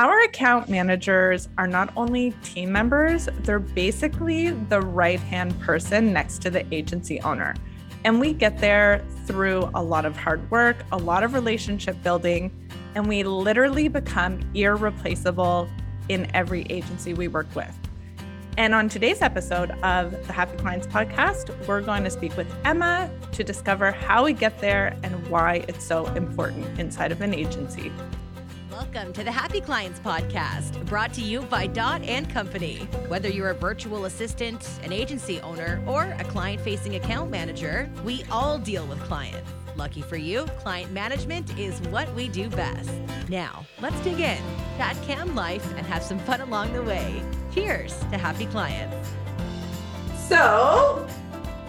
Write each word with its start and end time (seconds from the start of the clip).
Our 0.00 0.22
account 0.22 0.70
managers 0.70 1.50
are 1.58 1.66
not 1.66 1.92
only 1.94 2.30
team 2.42 2.72
members, 2.72 3.28
they're 3.40 3.58
basically 3.58 4.48
the 4.48 4.80
right 4.80 5.20
hand 5.20 5.60
person 5.60 6.10
next 6.10 6.40
to 6.40 6.50
the 6.50 6.64
agency 6.74 7.20
owner. 7.20 7.54
And 8.06 8.18
we 8.18 8.32
get 8.32 8.56
there 8.56 9.04
through 9.26 9.68
a 9.74 9.82
lot 9.82 10.06
of 10.06 10.16
hard 10.16 10.50
work, 10.50 10.86
a 10.90 10.96
lot 10.96 11.22
of 11.22 11.34
relationship 11.34 12.02
building, 12.02 12.50
and 12.94 13.06
we 13.06 13.24
literally 13.24 13.88
become 13.88 14.40
irreplaceable 14.54 15.68
in 16.08 16.34
every 16.34 16.62
agency 16.70 17.12
we 17.12 17.28
work 17.28 17.54
with. 17.54 17.78
And 18.56 18.74
on 18.74 18.88
today's 18.88 19.20
episode 19.20 19.72
of 19.82 20.12
the 20.26 20.32
Happy 20.32 20.56
Clients 20.56 20.86
podcast, 20.86 21.54
we're 21.68 21.82
going 21.82 22.04
to 22.04 22.10
speak 22.10 22.34
with 22.38 22.50
Emma 22.64 23.10
to 23.32 23.44
discover 23.44 23.92
how 23.92 24.24
we 24.24 24.32
get 24.32 24.60
there 24.60 24.96
and 25.02 25.28
why 25.28 25.66
it's 25.68 25.84
so 25.84 26.06
important 26.14 26.80
inside 26.80 27.12
of 27.12 27.20
an 27.20 27.34
agency. 27.34 27.92
Welcome 28.80 29.12
to 29.12 29.22
the 29.22 29.30
Happy 29.30 29.60
Clients 29.60 30.00
podcast, 30.00 30.86
brought 30.86 31.12
to 31.12 31.20
you 31.20 31.42
by 31.42 31.66
Dot 31.66 32.02
and 32.02 32.28
Company. 32.30 32.78
Whether 33.08 33.28
you're 33.28 33.50
a 33.50 33.54
virtual 33.54 34.06
assistant, 34.06 34.66
an 34.82 34.90
agency 34.90 35.38
owner, 35.42 35.82
or 35.86 36.16
a 36.18 36.24
client-facing 36.24 36.94
account 36.94 37.30
manager, 37.30 37.90
we 38.04 38.24
all 38.30 38.56
deal 38.58 38.86
with 38.86 38.98
clients. 39.00 39.46
Lucky 39.76 40.00
for 40.00 40.16
you, 40.16 40.46
client 40.60 40.92
management 40.92 41.58
is 41.58 41.78
what 41.90 42.12
we 42.14 42.26
do 42.26 42.48
best. 42.48 42.90
Now, 43.28 43.66
let's 43.82 44.00
dig 44.00 44.18
in, 44.18 44.42
chat 44.78 44.96
CAM 45.02 45.34
life, 45.34 45.70
and 45.76 45.86
have 45.86 46.02
some 46.02 46.18
fun 46.20 46.40
along 46.40 46.72
the 46.72 46.82
way. 46.82 47.22
Cheers 47.52 47.98
to 48.10 48.16
happy 48.16 48.46
clients. 48.46 49.10
So, 50.26 51.06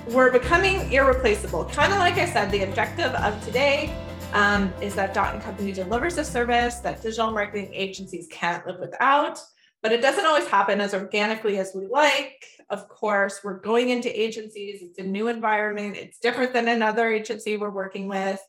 we're 0.07 0.31
becoming 0.31 0.89
irreplaceable. 0.93 1.65
Kind 1.65 1.91
of 1.91 1.99
like 1.99 2.13
I 2.13 2.25
said, 2.25 2.51
the 2.51 2.63
objective 2.63 3.11
of 3.15 3.43
today 3.43 3.93
um, 4.33 4.73
is 4.81 4.95
that 4.95 5.13
Dot 5.13 5.33
and 5.33 5.43
Company 5.43 5.71
delivers 5.71 6.17
a 6.17 6.23
service 6.23 6.75
that 6.75 7.01
digital 7.01 7.31
marketing 7.31 7.69
agencies 7.73 8.27
can't 8.31 8.65
live 8.65 8.79
without. 8.79 9.39
But 9.81 9.91
it 9.91 10.01
doesn't 10.01 10.25
always 10.25 10.47
happen 10.47 10.79
as 10.79 10.93
organically 10.93 11.57
as 11.57 11.71
we 11.73 11.87
like. 11.87 12.45
Of 12.69 12.87
course, 12.87 13.39
we're 13.43 13.59
going 13.59 13.89
into 13.89 14.19
agencies, 14.19 14.81
it's 14.81 14.99
a 14.99 15.03
new 15.03 15.27
environment, 15.27 15.97
it's 15.97 16.19
different 16.19 16.53
than 16.53 16.67
another 16.67 17.11
agency 17.11 17.57
we're 17.57 17.71
working 17.71 18.07
with. 18.07 18.39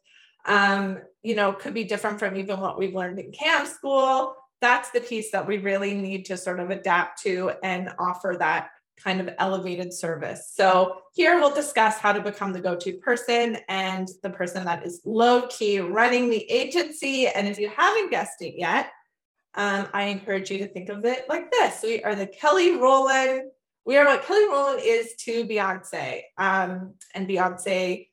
Um, 0.44 0.98
you 1.22 1.34
know, 1.34 1.52
could 1.52 1.72
be 1.72 1.84
different 1.84 2.18
from 2.18 2.36
even 2.36 2.60
what 2.60 2.78
we've 2.78 2.94
learned 2.94 3.18
in 3.18 3.32
CAM 3.32 3.66
school. 3.66 4.34
That's 4.60 4.90
the 4.90 5.00
piece 5.00 5.30
that 5.32 5.46
we 5.46 5.58
really 5.58 5.94
need 5.94 6.26
to 6.26 6.36
sort 6.36 6.60
of 6.60 6.70
adapt 6.70 7.22
to 7.22 7.52
and 7.62 7.90
offer 7.98 8.36
that 8.38 8.68
kind 9.02 9.20
of 9.20 9.30
elevated 9.38 9.92
service. 9.92 10.52
So, 10.54 10.98
here 11.14 11.38
we'll 11.38 11.54
discuss 11.54 11.98
how 11.98 12.12
to 12.12 12.20
become 12.20 12.52
the 12.52 12.60
go 12.60 12.76
to 12.76 12.92
person 12.98 13.58
and 13.68 14.08
the 14.22 14.30
person 14.30 14.64
that 14.64 14.86
is 14.86 15.00
low 15.04 15.46
key 15.48 15.80
running 15.80 16.30
the 16.30 16.50
agency. 16.50 17.26
And 17.26 17.46
if 17.46 17.58
you 17.58 17.68
haven't 17.68 18.10
guessed 18.10 18.40
it 18.40 18.54
yet, 18.56 18.90
um, 19.54 19.88
I 19.92 20.04
encourage 20.04 20.50
you 20.50 20.58
to 20.58 20.68
think 20.68 20.88
of 20.88 21.04
it 21.04 21.28
like 21.28 21.50
this 21.50 21.82
We 21.82 22.02
are 22.02 22.14
the 22.14 22.26
Kelly 22.26 22.76
Rowland. 22.76 23.50
We 23.84 23.96
are 23.96 24.06
what 24.06 24.24
Kelly 24.24 24.46
Rowland 24.46 24.80
is 24.82 25.14
to 25.24 25.44
Beyonce. 25.44 26.22
Um, 26.38 26.94
and 27.14 27.28
Beyonce 27.28 28.08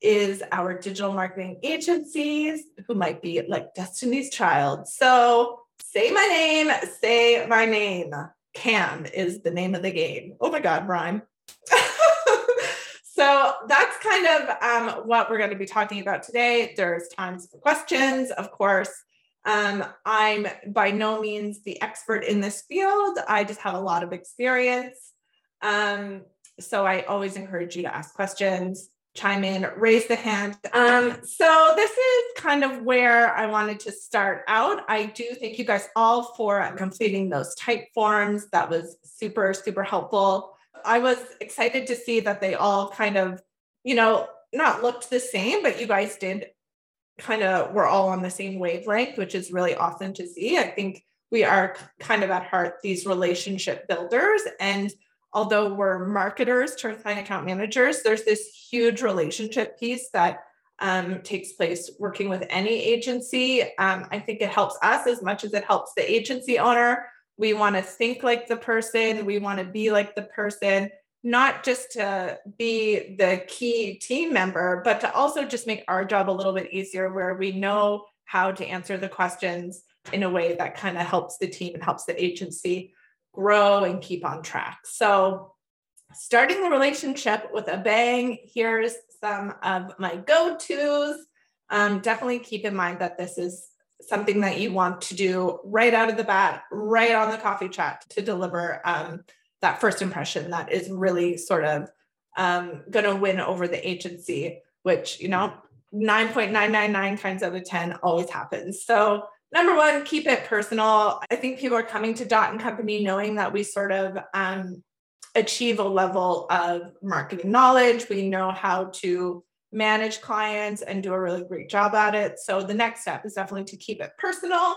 is 0.00 0.42
our 0.52 0.78
digital 0.78 1.12
marketing 1.12 1.58
agencies 1.62 2.62
who 2.86 2.94
might 2.94 3.20
be 3.20 3.42
like 3.48 3.74
Destiny's 3.74 4.30
Child. 4.30 4.86
So 4.86 5.60
say 5.82 6.10
my 6.10 6.26
name, 6.26 6.70
say 7.00 7.46
my 7.46 7.64
name. 7.64 8.12
CAM 8.58 9.06
is 9.06 9.42
the 9.42 9.52
name 9.52 9.76
of 9.76 9.82
the 9.82 9.90
game. 9.92 10.34
Oh 10.40 10.50
my 10.50 10.58
God, 10.58 10.88
rhyme. 10.88 11.22
so 13.04 13.52
that's 13.68 13.96
kind 14.02 14.26
of 14.26 14.62
um, 14.62 15.06
what 15.06 15.30
we're 15.30 15.38
going 15.38 15.50
to 15.50 15.56
be 15.56 15.64
talking 15.64 16.00
about 16.00 16.24
today. 16.24 16.74
There's 16.76 17.06
times 17.08 17.48
for 17.48 17.58
questions, 17.58 18.32
of 18.32 18.50
course. 18.50 18.90
Um, 19.44 19.84
I'm 20.04 20.48
by 20.66 20.90
no 20.90 21.20
means 21.20 21.62
the 21.62 21.80
expert 21.80 22.24
in 22.24 22.40
this 22.40 22.62
field. 22.62 23.18
I 23.28 23.44
just 23.44 23.60
have 23.60 23.74
a 23.74 23.80
lot 23.80 24.02
of 24.02 24.12
experience. 24.12 25.12
Um, 25.62 26.22
so 26.58 26.84
I 26.84 27.02
always 27.02 27.36
encourage 27.36 27.76
you 27.76 27.82
to 27.82 27.94
ask 27.94 28.12
questions, 28.12 28.88
chime 29.18 29.44
in, 29.44 29.68
raise 29.76 30.06
the 30.06 30.16
hand. 30.16 30.56
Um, 30.72 31.18
so 31.24 31.72
this 31.76 31.90
is 31.90 32.22
kind 32.36 32.62
of 32.62 32.82
where 32.82 33.34
I 33.34 33.46
wanted 33.46 33.80
to 33.80 33.92
start 33.92 34.44
out. 34.46 34.84
I 34.88 35.06
do 35.06 35.24
thank 35.40 35.58
you 35.58 35.64
guys 35.64 35.88
all 35.96 36.34
for 36.34 36.72
completing 36.76 37.28
those 37.28 37.54
type 37.56 37.88
forms. 37.94 38.48
That 38.50 38.70
was 38.70 38.96
super, 39.02 39.52
super 39.54 39.82
helpful. 39.82 40.54
I 40.84 41.00
was 41.00 41.18
excited 41.40 41.86
to 41.88 41.96
see 41.96 42.20
that 42.20 42.40
they 42.40 42.54
all 42.54 42.90
kind 42.90 43.16
of, 43.16 43.42
you 43.82 43.94
know, 43.94 44.28
not 44.52 44.82
looked 44.82 45.10
the 45.10 45.20
same, 45.20 45.62
but 45.62 45.80
you 45.80 45.86
guys 45.86 46.16
did 46.16 46.46
kind 47.18 47.42
of 47.42 47.74
we're 47.74 47.86
all 47.86 48.08
on 48.08 48.22
the 48.22 48.30
same 48.30 48.60
wavelength, 48.60 49.18
which 49.18 49.34
is 49.34 49.52
really 49.52 49.74
awesome 49.74 50.12
to 50.14 50.26
see. 50.26 50.56
I 50.56 50.68
think 50.68 51.04
we 51.30 51.44
are 51.44 51.76
kind 51.98 52.22
of 52.22 52.30
at 52.30 52.46
heart 52.46 52.76
these 52.82 53.04
relationship 53.04 53.88
builders. 53.88 54.42
And 54.60 54.92
although 55.32 55.72
we're 55.72 56.06
marketers 56.06 56.74
to 56.76 56.94
client 56.94 57.20
account 57.20 57.46
managers, 57.46 58.02
there's 58.02 58.24
this 58.24 58.48
huge 58.70 59.02
relationship 59.02 59.78
piece 59.78 60.10
that 60.12 60.40
um, 60.80 61.22
takes 61.22 61.52
place 61.52 61.90
working 61.98 62.28
with 62.28 62.46
any 62.50 62.70
agency. 62.70 63.62
Um, 63.78 64.06
I 64.10 64.20
think 64.20 64.40
it 64.40 64.50
helps 64.50 64.78
us 64.82 65.06
as 65.06 65.22
much 65.22 65.44
as 65.44 65.52
it 65.52 65.64
helps 65.64 65.92
the 65.94 66.10
agency 66.10 66.58
owner. 66.58 67.06
We 67.36 67.52
want 67.52 67.76
to 67.76 67.82
think 67.82 68.22
like 68.22 68.46
the 68.46 68.56
person, 68.56 69.26
we 69.26 69.38
want 69.38 69.58
to 69.58 69.64
be 69.64 69.90
like 69.90 70.14
the 70.14 70.22
person 70.22 70.90
not 71.24 71.64
just 71.64 71.92
to 71.92 72.38
be 72.56 73.16
the 73.16 73.42
key 73.48 73.94
team 73.94 74.32
member, 74.32 74.82
but 74.84 75.00
to 75.00 75.12
also 75.12 75.44
just 75.44 75.66
make 75.66 75.84
our 75.88 76.04
job 76.04 76.30
a 76.30 76.32
little 76.32 76.52
bit 76.52 76.72
easier 76.72 77.12
where 77.12 77.34
we 77.34 77.52
know 77.52 78.04
how 78.24 78.52
to 78.52 78.64
answer 78.64 78.96
the 78.96 79.08
questions 79.08 79.82
in 80.12 80.22
a 80.22 80.30
way 80.30 80.54
that 80.54 80.76
kind 80.76 80.96
of 80.96 81.06
helps 81.06 81.38
the 81.38 81.48
team 81.48 81.74
and 81.74 81.82
helps 81.82 82.04
the 82.04 82.22
agency 82.22 82.94
grow 83.38 83.84
and 83.84 84.02
keep 84.02 84.26
on 84.26 84.42
track. 84.42 84.80
So, 84.84 85.52
starting 86.12 86.62
the 86.62 86.70
relationship 86.70 87.50
with 87.52 87.68
a 87.68 87.76
bang, 87.76 88.38
here's 88.42 88.94
some 89.20 89.54
of 89.62 89.92
my 89.98 90.16
go 90.16 90.56
tos. 90.56 91.16
Um, 91.70 92.00
definitely 92.00 92.40
keep 92.40 92.64
in 92.64 92.74
mind 92.74 92.98
that 92.98 93.16
this 93.16 93.38
is 93.38 93.68
something 94.00 94.40
that 94.40 94.58
you 94.58 94.72
want 94.72 95.02
to 95.02 95.14
do 95.14 95.60
right 95.64 95.94
out 95.94 96.10
of 96.10 96.16
the 96.16 96.24
bat, 96.24 96.62
right 96.72 97.14
on 97.14 97.30
the 97.30 97.36
coffee 97.36 97.68
chat 97.68 98.04
to 98.10 98.22
deliver 98.22 98.80
um, 98.84 99.24
that 99.60 99.80
first 99.80 100.02
impression 100.02 100.50
that 100.50 100.72
is 100.72 100.90
really 100.90 101.36
sort 101.36 101.64
of 101.64 101.90
um, 102.36 102.82
going 102.90 103.04
to 103.04 103.16
win 103.16 103.40
over 103.40 103.68
the 103.68 103.88
agency, 103.88 104.62
which, 104.82 105.20
you 105.20 105.28
know, 105.28 105.52
9.999 105.94 107.20
times 107.20 107.42
out 107.42 107.54
of 107.54 107.64
10 107.64 107.94
always 108.02 108.30
happens. 108.30 108.84
So, 108.84 109.26
number 109.52 109.76
one, 109.76 110.04
keep 110.04 110.26
it 110.26 110.44
personal. 110.44 111.20
I 111.30 111.36
think 111.36 111.58
people 111.58 111.76
are 111.76 111.82
coming 111.82 112.14
to 112.14 112.24
Dot 112.24 112.52
and 112.52 112.60
Company 112.60 113.04
knowing 113.04 113.36
that 113.36 113.52
we 113.52 113.62
sort 113.62 113.92
of 113.92 114.18
um, 114.34 114.82
achieve 115.34 115.78
a 115.78 115.84
level 115.84 116.46
of 116.50 116.92
marketing 117.02 117.50
knowledge. 117.50 118.08
We 118.08 118.28
know 118.28 118.50
how 118.50 118.86
to 118.96 119.42
manage 119.72 120.20
clients 120.20 120.82
and 120.82 121.02
do 121.02 121.12
a 121.12 121.20
really 121.20 121.44
great 121.44 121.68
job 121.68 121.94
at 121.94 122.14
it. 122.14 122.38
So, 122.38 122.62
the 122.62 122.74
next 122.74 123.02
step 123.02 123.24
is 123.24 123.34
definitely 123.34 123.64
to 123.66 123.76
keep 123.76 124.00
it 124.00 124.12
personal 124.18 124.76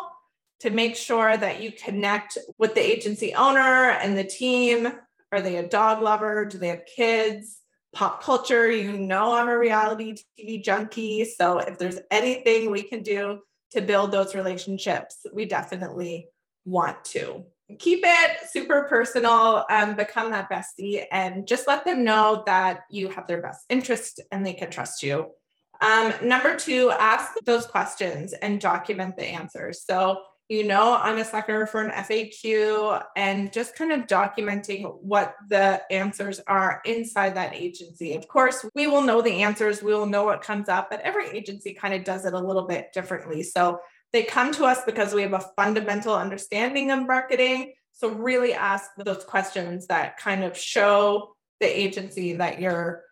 to 0.61 0.69
make 0.69 0.95
sure 0.95 1.35
that 1.35 1.61
you 1.61 1.71
connect 1.71 2.37
with 2.59 2.75
the 2.75 2.81
agency 2.81 3.33
owner 3.33 3.91
and 3.91 4.15
the 4.15 4.23
team. 4.23 4.93
Are 5.31 5.41
they 5.41 5.57
a 5.57 5.67
dog 5.67 6.03
lover? 6.03 6.45
Do 6.45 6.59
they 6.59 6.67
have 6.67 6.85
kids? 6.85 7.57
Pop 7.93 8.23
culture, 8.23 8.71
you 8.71 8.93
know, 8.97 9.33
I'm 9.33 9.49
a 9.49 9.57
reality 9.57 10.15
TV 10.39 10.63
junkie. 10.63 11.25
So 11.25 11.57
if 11.57 11.77
there's 11.77 11.99
anything 12.09 12.69
we 12.69 12.83
can 12.83 13.01
do 13.01 13.39
to 13.71 13.81
build 13.81 14.11
those 14.11 14.35
relationships, 14.35 15.25
we 15.33 15.45
definitely 15.45 16.27
want 16.65 17.03
to. 17.05 17.43
Keep 17.79 18.01
it 18.03 18.49
super 18.49 18.83
personal, 18.89 19.65
um, 19.69 19.95
become 19.95 20.31
that 20.31 20.49
bestie, 20.49 21.05
and 21.11 21.47
just 21.47 21.67
let 21.67 21.85
them 21.85 22.03
know 22.03 22.43
that 22.45 22.81
you 22.89 23.09
have 23.09 23.27
their 23.27 23.41
best 23.41 23.65
interest 23.69 24.19
and 24.31 24.45
they 24.45 24.53
can 24.53 24.69
trust 24.69 25.03
you. 25.03 25.31
Um, 25.79 26.13
number 26.21 26.55
two, 26.57 26.91
ask 26.91 27.33
those 27.45 27.65
questions 27.65 28.33
and 28.33 28.61
document 28.61 29.15
the 29.17 29.25
answers. 29.25 29.83
So 29.83 30.21
you 30.51 30.65
know, 30.65 30.99
I'm 31.01 31.17
a 31.17 31.23
sucker 31.23 31.65
for 31.65 31.81
an 31.81 31.91
FAQ 31.91 33.01
and 33.15 33.53
just 33.53 33.73
kind 33.73 33.93
of 33.93 34.01
documenting 34.05 35.01
what 35.01 35.33
the 35.47 35.81
answers 35.89 36.41
are 36.45 36.81
inside 36.83 37.35
that 37.35 37.55
agency. 37.55 38.15
Of 38.15 38.27
course, 38.27 38.65
we 38.75 38.85
will 38.85 38.99
know 38.99 39.21
the 39.21 39.43
answers, 39.43 39.81
we 39.81 39.93
will 39.93 40.07
know 40.07 40.25
what 40.25 40.41
comes 40.41 40.67
up, 40.67 40.89
but 40.89 40.99
every 41.03 41.29
agency 41.29 41.73
kind 41.73 41.93
of 41.93 42.03
does 42.03 42.25
it 42.25 42.33
a 42.33 42.37
little 42.37 42.67
bit 42.67 42.91
differently. 42.93 43.43
So 43.43 43.79
they 44.11 44.23
come 44.23 44.51
to 44.55 44.65
us 44.65 44.83
because 44.85 45.13
we 45.13 45.21
have 45.21 45.31
a 45.31 45.45
fundamental 45.55 46.13
understanding 46.13 46.91
of 46.91 47.07
marketing. 47.07 47.71
So 47.93 48.09
really 48.09 48.53
ask 48.53 48.91
those 48.97 49.23
questions 49.23 49.87
that 49.87 50.17
kind 50.17 50.43
of 50.43 50.57
show 50.57 51.33
the 51.61 51.79
agency 51.79 52.33
that 52.33 52.59
you're 52.59 53.03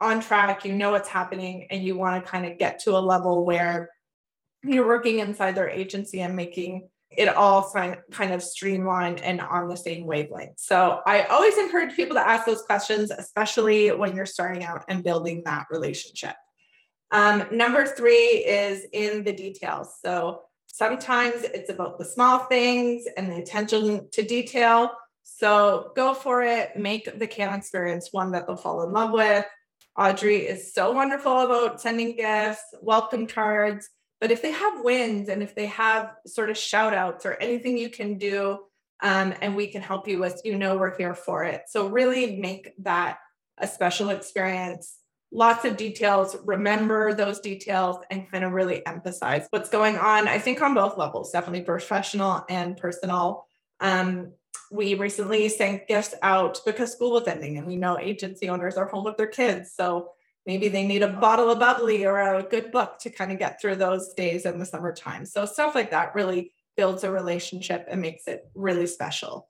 on 0.00 0.20
track, 0.20 0.64
you 0.64 0.72
know 0.72 0.92
what's 0.92 1.10
happening, 1.10 1.66
and 1.70 1.84
you 1.84 1.98
want 1.98 2.24
to 2.24 2.30
kind 2.30 2.46
of 2.46 2.56
get 2.56 2.78
to 2.84 2.96
a 2.96 2.98
level 2.98 3.44
where 3.44 3.90
you're 4.62 4.86
working 4.86 5.18
inside 5.18 5.54
their 5.54 5.68
agency 5.68 6.20
and 6.20 6.36
making 6.36 6.88
it 7.10 7.28
all 7.28 7.72
kind 7.72 8.32
of 8.32 8.42
streamlined 8.42 9.20
and 9.20 9.40
on 9.40 9.68
the 9.68 9.76
same 9.76 10.06
wavelength. 10.06 10.58
So 10.60 11.00
I 11.06 11.22
always 11.24 11.58
encourage 11.58 11.96
people 11.96 12.14
to 12.14 12.26
ask 12.26 12.46
those 12.46 12.62
questions, 12.62 13.10
especially 13.10 13.90
when 13.90 14.14
you're 14.14 14.26
starting 14.26 14.64
out 14.64 14.84
and 14.88 15.02
building 15.02 15.42
that 15.44 15.66
relationship. 15.70 16.36
Um, 17.10 17.46
number 17.50 17.84
three 17.84 18.44
is 18.46 18.86
in 18.92 19.24
the 19.24 19.32
details. 19.32 19.98
So 20.04 20.42
Sometimes 20.72 21.42
it's 21.42 21.68
about 21.68 21.98
the 21.98 22.06
small 22.06 22.38
things 22.38 23.04
and 23.16 23.30
the 23.30 23.36
attention 23.36 24.08
to 24.12 24.22
detail. 24.22 24.92
So 25.24 25.92
go 25.94 26.14
for 26.14 26.42
it, 26.42 26.74
make 26.74 27.18
the 27.18 27.26
CAM 27.26 27.52
experience 27.52 28.08
one 28.12 28.32
that 28.32 28.46
they'll 28.46 28.56
fall 28.56 28.82
in 28.84 28.92
love 28.92 29.10
with. 29.10 29.44
Audrey 29.98 30.46
is 30.46 30.72
so 30.72 30.92
wonderful 30.92 31.40
about 31.40 31.82
sending 31.82 32.16
gifts, 32.16 32.62
welcome 32.80 33.26
cards. 33.26 33.90
But 34.20 34.30
if 34.30 34.42
they 34.42 34.50
have 34.52 34.84
wins 34.84 35.28
and 35.28 35.42
if 35.42 35.54
they 35.54 35.66
have 35.66 36.12
sort 36.26 36.50
of 36.50 36.58
shout 36.58 36.92
outs 36.92 37.24
or 37.24 37.34
anything 37.34 37.78
you 37.78 37.88
can 37.88 38.18
do, 38.18 38.58
um, 39.02 39.34
and 39.40 39.56
we 39.56 39.68
can 39.68 39.80
help 39.80 40.06
you 40.06 40.18
with, 40.18 40.40
you 40.44 40.58
know, 40.58 40.76
we're 40.76 40.96
here 40.96 41.14
for 41.14 41.44
it. 41.44 41.62
So 41.68 41.88
really 41.88 42.36
make 42.36 42.72
that 42.80 43.18
a 43.58 43.66
special 43.66 44.10
experience. 44.10 44.98
Lots 45.32 45.64
of 45.64 45.76
details, 45.76 46.36
remember 46.44 47.14
those 47.14 47.40
details 47.40 47.96
and 48.10 48.30
kind 48.30 48.44
of 48.44 48.52
really 48.52 48.84
emphasize 48.86 49.46
what's 49.50 49.70
going 49.70 49.96
on. 49.96 50.28
I 50.28 50.38
think 50.38 50.60
on 50.60 50.74
both 50.74 50.98
levels, 50.98 51.30
definitely 51.30 51.62
professional 51.62 52.44
and 52.50 52.76
personal. 52.76 53.46
Um, 53.80 54.32
we 54.70 54.94
recently 54.94 55.48
sent 55.48 55.88
gifts 55.88 56.14
out 56.22 56.60
because 56.66 56.92
school 56.92 57.12
was 57.12 57.26
ending 57.26 57.56
and 57.56 57.66
we 57.66 57.76
know 57.76 57.98
agency 57.98 58.48
owners 58.48 58.76
are 58.76 58.86
home 58.86 59.04
with 59.04 59.16
their 59.16 59.28
kids. 59.28 59.72
So 59.74 60.10
maybe 60.46 60.68
they 60.68 60.86
need 60.86 61.02
a 61.02 61.08
bottle 61.08 61.50
of 61.50 61.58
bubbly 61.58 62.04
or 62.04 62.18
a 62.18 62.42
good 62.42 62.72
book 62.72 62.98
to 63.00 63.10
kind 63.10 63.32
of 63.32 63.38
get 63.38 63.60
through 63.60 63.76
those 63.76 64.12
days 64.14 64.46
in 64.46 64.58
the 64.58 64.66
summertime. 64.66 65.26
So 65.26 65.44
stuff 65.44 65.74
like 65.74 65.90
that 65.90 66.14
really 66.14 66.52
builds 66.76 67.04
a 67.04 67.10
relationship 67.10 67.86
and 67.90 68.00
makes 68.00 68.26
it 68.26 68.48
really 68.54 68.86
special. 68.86 69.48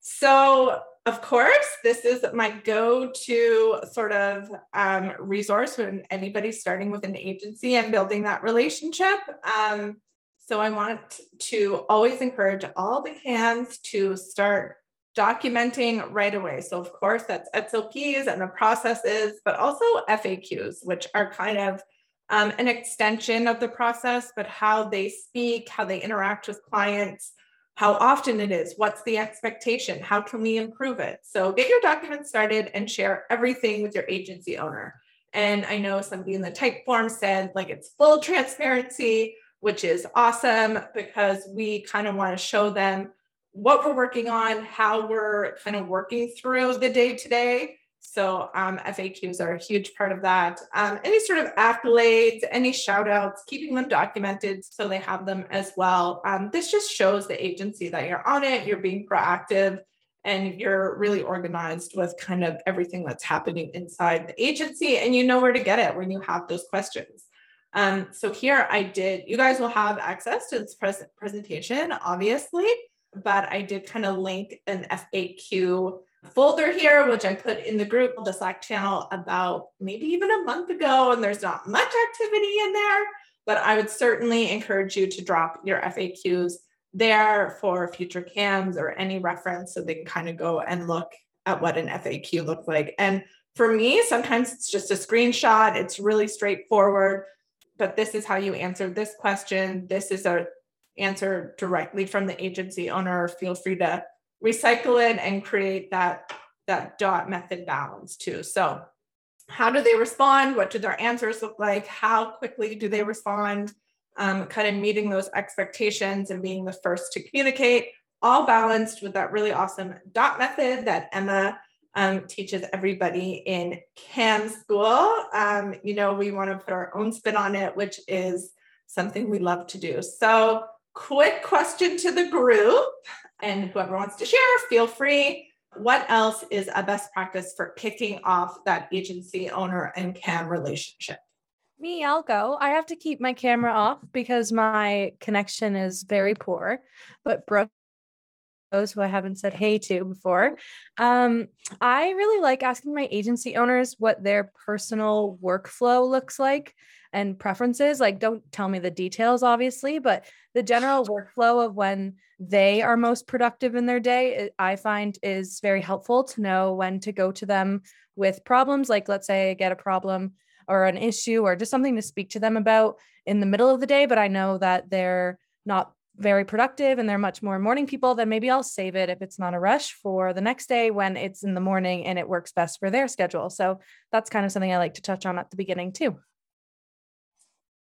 So, 0.00 0.80
of 1.06 1.20
course, 1.20 1.66
this 1.82 2.04
is 2.04 2.24
my 2.32 2.50
go 2.64 3.10
to 3.24 3.80
sort 3.90 4.12
of 4.12 4.50
um, 4.72 5.12
resource 5.18 5.76
when 5.78 6.02
anybody's 6.10 6.60
starting 6.60 6.90
with 6.90 7.04
an 7.04 7.16
agency 7.16 7.76
and 7.76 7.92
building 7.92 8.22
that 8.22 8.42
relationship. 8.42 9.18
Um, 9.44 9.96
so 10.46 10.60
I 10.60 10.70
want 10.70 11.20
to 11.38 11.86
always 11.88 12.20
encourage 12.20 12.64
all 12.76 13.02
the 13.02 13.14
hands 13.24 13.78
to 13.78 14.16
start 14.16 14.76
documenting 15.16 16.06
right 16.10 16.34
away. 16.34 16.60
So 16.60 16.80
of 16.80 16.92
course 16.92 17.24
that's 17.24 17.48
SOPs 17.70 18.26
and 18.26 18.40
the 18.40 18.50
processes, 18.56 19.40
but 19.44 19.56
also 19.56 19.84
FAQs, 20.08 20.84
which 20.84 21.06
are 21.14 21.32
kind 21.32 21.58
of 21.58 21.82
um, 22.30 22.52
an 22.58 22.68
extension 22.68 23.46
of 23.46 23.60
the 23.60 23.68
process, 23.68 24.32
but 24.34 24.46
how 24.46 24.88
they 24.88 25.08
speak, 25.08 25.68
how 25.68 25.84
they 25.84 26.00
interact 26.00 26.48
with 26.48 26.62
clients, 26.62 27.32
how 27.76 27.94
often 27.94 28.40
it 28.40 28.50
is, 28.50 28.74
what's 28.76 29.02
the 29.02 29.18
expectation, 29.18 30.00
how 30.00 30.20
can 30.20 30.40
we 30.40 30.56
improve 30.56 31.00
it? 31.00 31.20
So 31.22 31.52
get 31.52 31.68
your 31.68 31.80
document 31.80 32.26
started 32.26 32.70
and 32.74 32.90
share 32.90 33.24
everything 33.30 33.82
with 33.82 33.94
your 33.94 34.04
agency 34.08 34.58
owner. 34.58 34.94
And 35.32 35.64
I 35.66 35.78
know 35.78 36.00
somebody 36.00 36.34
in 36.34 36.40
the 36.40 36.50
type 36.50 36.84
form 36.84 37.08
said 37.08 37.52
like 37.54 37.68
it's 37.68 37.94
full 37.98 38.20
transparency 38.20 39.36
which 39.64 39.82
is 39.82 40.06
awesome 40.14 40.78
because 40.94 41.48
we 41.48 41.80
kind 41.80 42.06
of 42.06 42.14
want 42.14 42.36
to 42.36 42.44
show 42.44 42.68
them 42.68 43.10
what 43.54 43.84
we're 43.84 43.94
working 43.94 44.28
on, 44.28 44.64
how 44.64 45.06
we're 45.06 45.56
kind 45.64 45.76
of 45.76 45.86
working 45.86 46.28
through 46.36 46.78
the 46.78 46.90
day 46.90 47.14
to 47.14 47.28
day. 47.28 47.76
So 48.00 48.50
um, 48.54 48.78
FAQs 48.78 49.40
are 49.40 49.54
a 49.54 49.58
huge 49.58 49.94
part 49.94 50.12
of 50.12 50.22
that. 50.22 50.60
Um, 50.74 50.98
any 51.04 51.20
sort 51.20 51.38
of 51.38 51.54
accolades, 51.54 52.40
any 52.50 52.72
shout 52.72 53.08
outs, 53.08 53.44
keeping 53.46 53.74
them 53.74 53.88
documented 53.88 54.64
so 54.64 54.88
they 54.88 54.98
have 54.98 55.24
them 55.24 55.44
as 55.50 55.72
well. 55.76 56.20
Um, 56.26 56.50
this 56.52 56.70
just 56.70 56.90
shows 56.90 57.26
the 57.26 57.44
agency 57.44 57.88
that 57.88 58.08
you're 58.08 58.26
on 58.26 58.44
it, 58.44 58.66
you're 58.66 58.78
being 58.78 59.06
proactive, 59.06 59.78
and 60.24 60.60
you're 60.60 60.98
really 60.98 61.22
organized 61.22 61.92
with 61.96 62.14
kind 62.18 62.44
of 62.44 62.60
everything 62.66 63.04
that's 63.04 63.24
happening 63.24 63.70
inside 63.72 64.28
the 64.28 64.44
agency, 64.44 64.98
and 64.98 65.14
you 65.14 65.24
know 65.24 65.40
where 65.40 65.52
to 65.52 65.60
get 65.60 65.78
it 65.78 65.96
when 65.96 66.10
you 66.10 66.20
have 66.20 66.48
those 66.48 66.64
questions. 66.68 67.24
Um, 67.72 68.08
so 68.12 68.32
here 68.32 68.66
I 68.70 68.82
did, 68.82 69.24
you 69.28 69.36
guys 69.36 69.60
will 69.60 69.68
have 69.68 69.98
access 69.98 70.48
to 70.50 70.58
this 70.58 70.74
pres- 70.74 71.04
presentation, 71.16 71.92
obviously, 71.92 72.68
but 73.22 73.50
I 73.52 73.62
did 73.62 73.86
kind 73.86 74.04
of 74.04 74.18
link 74.18 74.60
an 74.66 74.86
FAQ 74.90 75.98
folder 76.34 76.72
here, 76.72 77.08
which 77.08 77.24
I 77.24 77.34
put 77.34 77.64
in 77.64 77.76
the 77.76 77.84
group, 77.84 78.12
the 78.24 78.32
Slack 78.32 78.62
channel 78.62 79.08
about 79.12 79.68
maybe 79.80 80.06
even 80.06 80.30
a 80.30 80.44
month 80.44 80.70
ago, 80.70 81.12
and 81.12 81.22
there's 81.22 81.42
not 81.42 81.68
much 81.68 81.92
activity 82.08 82.58
in 82.64 82.72
there, 82.72 83.04
but 83.46 83.58
I 83.58 83.76
would 83.76 83.90
certainly 83.90 84.50
encourage 84.50 84.96
you 84.96 85.06
to 85.06 85.24
drop 85.24 85.60
your 85.64 85.80
FAQs 85.80 86.54
there 86.92 87.58
for 87.60 87.92
future 87.92 88.22
CAMs 88.22 88.76
or 88.76 88.90
any 88.92 89.18
reference 89.18 89.74
so 89.74 89.82
they 89.82 89.96
can 89.96 90.04
kind 90.04 90.28
of 90.28 90.36
go 90.36 90.60
and 90.60 90.86
look 90.86 91.12
at 91.46 91.60
what 91.60 91.76
an 91.76 91.88
FAQ 91.88 92.46
looks 92.46 92.66
like. 92.66 92.94
And 92.98 93.24
for 93.56 93.72
me, 93.72 94.02
sometimes 94.06 94.52
it's 94.52 94.70
just 94.70 94.90
a 94.90 94.94
screenshot, 94.94 95.76
it's 95.76 95.98
really 95.98 96.28
straightforward 96.28 97.24
but 97.76 97.96
this 97.96 98.14
is 98.14 98.24
how 98.24 98.36
you 98.36 98.54
answer 98.54 98.88
this 98.88 99.14
question. 99.18 99.86
This 99.88 100.10
is 100.10 100.26
a 100.26 100.46
answer 100.98 101.54
directly 101.58 102.06
from 102.06 102.26
the 102.26 102.44
agency 102.44 102.90
owner. 102.90 103.28
Feel 103.28 103.54
free 103.54 103.76
to 103.76 104.04
recycle 104.44 105.02
it 105.02 105.18
and 105.18 105.44
create 105.44 105.90
that 105.90 106.32
that 106.66 106.98
dot 106.98 107.28
method 107.28 107.66
balance 107.66 108.16
too. 108.16 108.42
So 108.42 108.82
how 109.48 109.70
do 109.70 109.82
they 109.82 109.96
respond? 109.96 110.56
What 110.56 110.70
do 110.70 110.78
their 110.78 111.00
answers 111.00 111.42
look 111.42 111.56
like? 111.58 111.86
How 111.86 112.30
quickly 112.30 112.74
do 112.74 112.88
they 112.88 113.02
respond? 113.02 113.72
Um, 114.16 114.46
kind 114.46 114.68
of 114.68 114.80
meeting 114.80 115.10
those 115.10 115.28
expectations 115.34 116.30
and 116.30 116.42
being 116.42 116.64
the 116.64 116.72
first 116.72 117.12
to 117.12 117.22
communicate, 117.22 117.88
all 118.22 118.46
balanced 118.46 119.02
with 119.02 119.12
that 119.14 119.32
really 119.32 119.52
awesome 119.52 119.94
dot 120.12 120.38
method 120.38 120.86
that 120.86 121.10
Emma 121.12 121.58
um, 121.96 122.26
teaches 122.26 122.64
everybody 122.72 123.42
in 123.44 123.80
CAM 123.96 124.48
school. 124.48 125.26
Um, 125.32 125.74
you 125.82 125.94
know, 125.94 126.14
we 126.14 126.30
want 126.30 126.50
to 126.50 126.56
put 126.56 126.72
our 126.72 126.96
own 126.96 127.12
spin 127.12 127.36
on 127.36 127.54
it, 127.54 127.76
which 127.76 128.00
is 128.08 128.50
something 128.86 129.28
we 129.28 129.38
love 129.38 129.66
to 129.68 129.78
do. 129.78 130.00
So, 130.02 130.64
quick 130.94 131.42
question 131.42 131.96
to 131.98 132.12
the 132.12 132.28
group, 132.28 132.86
and 133.42 133.70
whoever 133.70 133.96
wants 133.96 134.16
to 134.16 134.26
share, 134.26 134.40
feel 134.68 134.86
free. 134.86 135.48
What 135.76 136.06
else 136.08 136.44
is 136.50 136.70
a 136.74 136.82
best 136.82 137.12
practice 137.12 137.52
for 137.56 137.70
kicking 137.70 138.20
off 138.24 138.64
that 138.64 138.88
agency 138.92 139.50
owner 139.50 139.92
and 139.96 140.14
CAM 140.14 140.48
relationship? 140.48 141.18
Me, 141.80 142.04
I'll 142.04 142.22
go. 142.22 142.56
I 142.60 142.70
have 142.70 142.86
to 142.86 142.96
keep 142.96 143.20
my 143.20 143.32
camera 143.32 143.72
off 143.72 143.98
because 144.12 144.52
my 144.52 145.12
connection 145.20 145.74
is 145.74 146.04
very 146.04 146.34
poor. 146.34 146.78
But 147.24 147.44
Brooke 147.46 147.70
those 148.74 148.92
who 148.92 149.00
I 149.00 149.06
haven't 149.06 149.38
said 149.38 149.54
hey 149.54 149.78
to 149.78 150.04
before. 150.04 150.58
Um, 150.98 151.46
I 151.80 152.10
really 152.10 152.42
like 152.42 152.62
asking 152.62 152.94
my 152.94 153.08
agency 153.10 153.56
owners 153.56 153.94
what 153.98 154.22
their 154.22 154.50
personal 154.66 155.38
workflow 155.40 156.08
looks 156.08 156.38
like 156.38 156.74
and 157.12 157.38
preferences. 157.38 158.00
Like, 158.00 158.18
don't 158.18 158.42
tell 158.50 158.68
me 158.68 158.80
the 158.80 158.90
details, 158.90 159.44
obviously, 159.44 160.00
but 160.00 160.24
the 160.54 160.62
general 160.62 161.06
workflow 161.06 161.64
of 161.64 161.76
when 161.76 162.14
they 162.40 162.82
are 162.82 162.96
most 162.96 163.28
productive 163.28 163.76
in 163.76 163.86
their 163.86 164.00
day, 164.00 164.50
I 164.58 164.74
find 164.74 165.16
is 165.22 165.60
very 165.60 165.80
helpful 165.80 166.24
to 166.24 166.40
know 166.40 166.74
when 166.74 166.98
to 167.00 167.12
go 167.12 167.30
to 167.30 167.46
them 167.46 167.82
with 168.16 168.44
problems. 168.44 168.88
Like, 168.88 169.08
let's 169.08 169.28
say 169.28 169.50
I 169.50 169.54
get 169.54 169.72
a 169.72 169.76
problem 169.76 170.32
or 170.66 170.86
an 170.86 170.96
issue 170.96 171.42
or 171.42 171.54
just 171.54 171.70
something 171.70 171.94
to 171.94 172.02
speak 172.02 172.30
to 172.30 172.40
them 172.40 172.56
about 172.56 172.96
in 173.24 173.38
the 173.38 173.46
middle 173.46 173.70
of 173.70 173.80
the 173.80 173.86
day, 173.86 174.06
but 174.06 174.18
I 174.18 174.28
know 174.28 174.58
that 174.58 174.90
they're 174.90 175.38
not 175.64 175.92
very 176.16 176.44
productive 176.44 176.98
and 176.98 177.08
they're 177.08 177.18
much 177.18 177.42
more 177.42 177.58
morning 177.58 177.86
people, 177.86 178.14
then 178.14 178.28
maybe 178.28 178.50
I'll 178.50 178.62
save 178.62 178.94
it 178.94 179.10
if 179.10 179.20
it's 179.20 179.38
not 179.38 179.54
a 179.54 179.58
rush 179.58 179.92
for 179.92 180.32
the 180.32 180.40
next 180.40 180.68
day 180.68 180.90
when 180.90 181.16
it's 181.16 181.42
in 181.42 181.54
the 181.54 181.60
morning 181.60 182.06
and 182.06 182.18
it 182.18 182.28
works 182.28 182.52
best 182.52 182.78
for 182.78 182.90
their 182.90 183.08
schedule. 183.08 183.50
So 183.50 183.80
that's 184.12 184.30
kind 184.30 184.46
of 184.46 184.52
something 184.52 184.72
I 184.72 184.78
like 184.78 184.94
to 184.94 185.02
touch 185.02 185.26
on 185.26 185.38
at 185.38 185.50
the 185.50 185.56
beginning 185.56 185.92
too. 185.92 186.18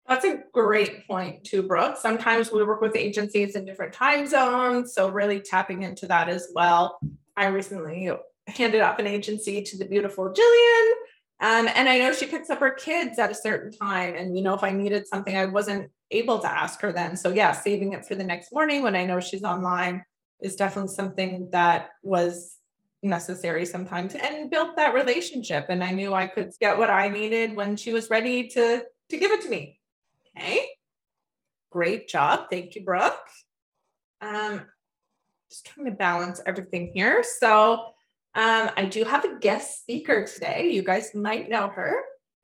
That's 0.08 0.26
a 0.26 0.44
great 0.54 1.08
point 1.08 1.44
too, 1.44 1.64
Brooke. 1.64 1.98
Sometimes 1.98 2.52
we 2.52 2.64
work 2.64 2.82
with 2.82 2.96
agencies 2.96 3.56
in 3.56 3.66
different 3.66 3.94
time 3.94 4.28
zones. 4.28 4.94
So 4.94 5.10
really 5.10 5.40
tapping 5.40 5.84
into 5.84 6.08
that 6.08 6.30
as 6.30 6.50
well. 6.54 7.00
I 7.36 7.48
recently 7.48 8.12
handed 8.48 8.82
off 8.82 9.00
an 9.00 9.08
agency 9.08 9.64
to 9.64 9.78
the 9.78 9.86
beautiful 9.86 10.32
Jillian. 10.32 10.92
Um, 11.42 11.68
and 11.76 11.90
I 11.90 11.98
know 11.98 12.14
she 12.14 12.28
picks 12.28 12.50
up 12.50 12.60
her 12.60 12.72
kids 12.72 13.20
at 13.20 13.32
a 13.32 13.36
certain 13.36 13.72
time. 13.72 14.16
And, 14.16 14.38
you 14.38 14.44
know, 14.44 14.54
if 14.54 14.64
I 14.64 14.72
needed 14.72 15.08
something, 15.08 15.36
I 15.36 15.46
wasn't 15.46 15.92
able 16.12 16.40
to 16.40 16.50
ask 16.50 16.80
her 16.82 16.94
then. 16.94 17.18
So, 17.18 17.30
yeah, 17.30 17.52
saving 17.52 17.94
it 17.94 18.06
for 18.06 18.16
the 18.16 18.24
next 18.24 18.54
morning 18.54 18.84
when 18.84 18.96
I 18.96 19.06
know 19.06 19.20
she's 19.20 19.44
online 19.44 20.04
is 20.40 20.56
definitely 20.56 20.94
something 20.94 21.50
that 21.52 21.90
was 22.04 22.58
necessary 23.04 23.66
sometimes 23.66 24.16
and 24.16 24.50
built 24.50 24.78
that 24.78 24.94
relationship. 24.94 25.66
And 25.70 25.84
I 25.84 25.92
knew 25.92 26.14
I 26.14 26.28
could 26.28 26.52
get 26.60 26.78
what 26.78 26.90
I 26.90 27.10
needed 27.10 27.56
when 27.56 27.76
she 27.76 27.92
was 27.92 28.10
ready 28.10 28.48
to, 28.50 28.84
to 29.10 29.18
give 29.18 29.32
it 29.32 29.42
to 29.42 29.50
me. 29.50 29.80
Okay. 30.38 30.66
Great 31.70 32.08
job. 32.08 32.46
Thank 32.50 32.76
you, 32.76 32.84
Brooke. 32.84 33.28
Um, 34.22 34.62
just 35.50 35.66
trying 35.66 35.88
to 35.88 35.92
balance 35.92 36.42
everything 36.46 36.92
here. 36.94 37.24
So, 37.24 37.95
um, 38.36 38.70
I 38.76 38.86
do 38.86 39.06
have 39.06 39.24
a 39.24 39.40
guest 39.40 39.80
speaker 39.80 40.26
today. 40.26 40.70
You 40.70 40.84
guys 40.84 41.16
might 41.16 41.50
know 41.50 41.70
her. 41.70 41.96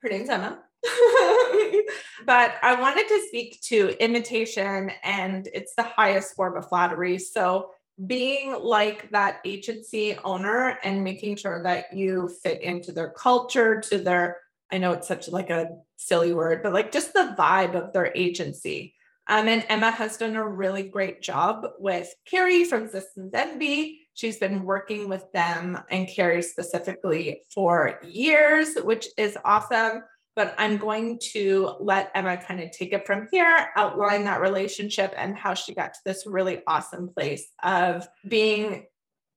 Her 0.01 0.09
name's 0.09 0.29
Emma. 0.29 0.63
but 2.25 2.55
I 2.63 2.77
wanted 2.79 3.07
to 3.09 3.25
speak 3.27 3.59
to 3.63 4.01
imitation, 4.03 4.91
and 5.03 5.47
it's 5.53 5.75
the 5.75 5.83
highest 5.83 6.35
form 6.35 6.57
of 6.57 6.69
flattery. 6.69 7.19
So, 7.19 7.71
being 8.07 8.57
like 8.59 9.11
that 9.11 9.41
agency 9.45 10.17
owner 10.23 10.79
and 10.83 11.03
making 11.03 11.35
sure 11.35 11.61
that 11.63 11.93
you 11.93 12.31
fit 12.41 12.61
into 12.61 12.93
their 12.93 13.09
culture, 13.09 13.81
to 13.81 13.97
their, 13.99 14.37
I 14.71 14.77
know 14.77 14.93
it's 14.93 15.07
such 15.07 15.27
like 15.27 15.49
a 15.49 15.69
silly 15.97 16.33
word, 16.33 16.63
but 16.63 16.73
like 16.73 16.91
just 16.91 17.13
the 17.13 17.35
vibe 17.37 17.75
of 17.75 17.93
their 17.93 18.11
agency. 18.15 18.95
Um, 19.27 19.47
and 19.47 19.65
Emma 19.69 19.91
has 19.91 20.17
done 20.17 20.35
a 20.35 20.47
really 20.47 20.83
great 20.83 21.21
job 21.21 21.67
with 21.79 22.11
Carrie 22.25 22.63
from 22.63 22.89
Systems 22.89 23.33
Envy. 23.33 24.00
She's 24.21 24.37
been 24.37 24.65
working 24.65 25.09
with 25.09 25.25
them 25.31 25.79
and 25.89 26.07
Carrie 26.07 26.43
specifically 26.43 27.41
for 27.51 27.99
years, 28.03 28.75
which 28.83 29.07
is 29.17 29.35
awesome. 29.43 30.03
But 30.35 30.53
I'm 30.59 30.77
going 30.77 31.17
to 31.31 31.73
let 31.79 32.11
Emma 32.13 32.37
kind 32.37 32.59
of 32.61 32.69
take 32.69 32.93
it 32.93 33.07
from 33.07 33.27
here, 33.31 33.69
outline 33.75 34.25
that 34.25 34.39
relationship 34.39 35.11
and 35.17 35.35
how 35.35 35.55
she 35.55 35.73
got 35.73 35.95
to 35.95 35.99
this 36.05 36.27
really 36.27 36.61
awesome 36.67 37.09
place 37.09 37.47
of 37.63 38.07
being 38.27 38.85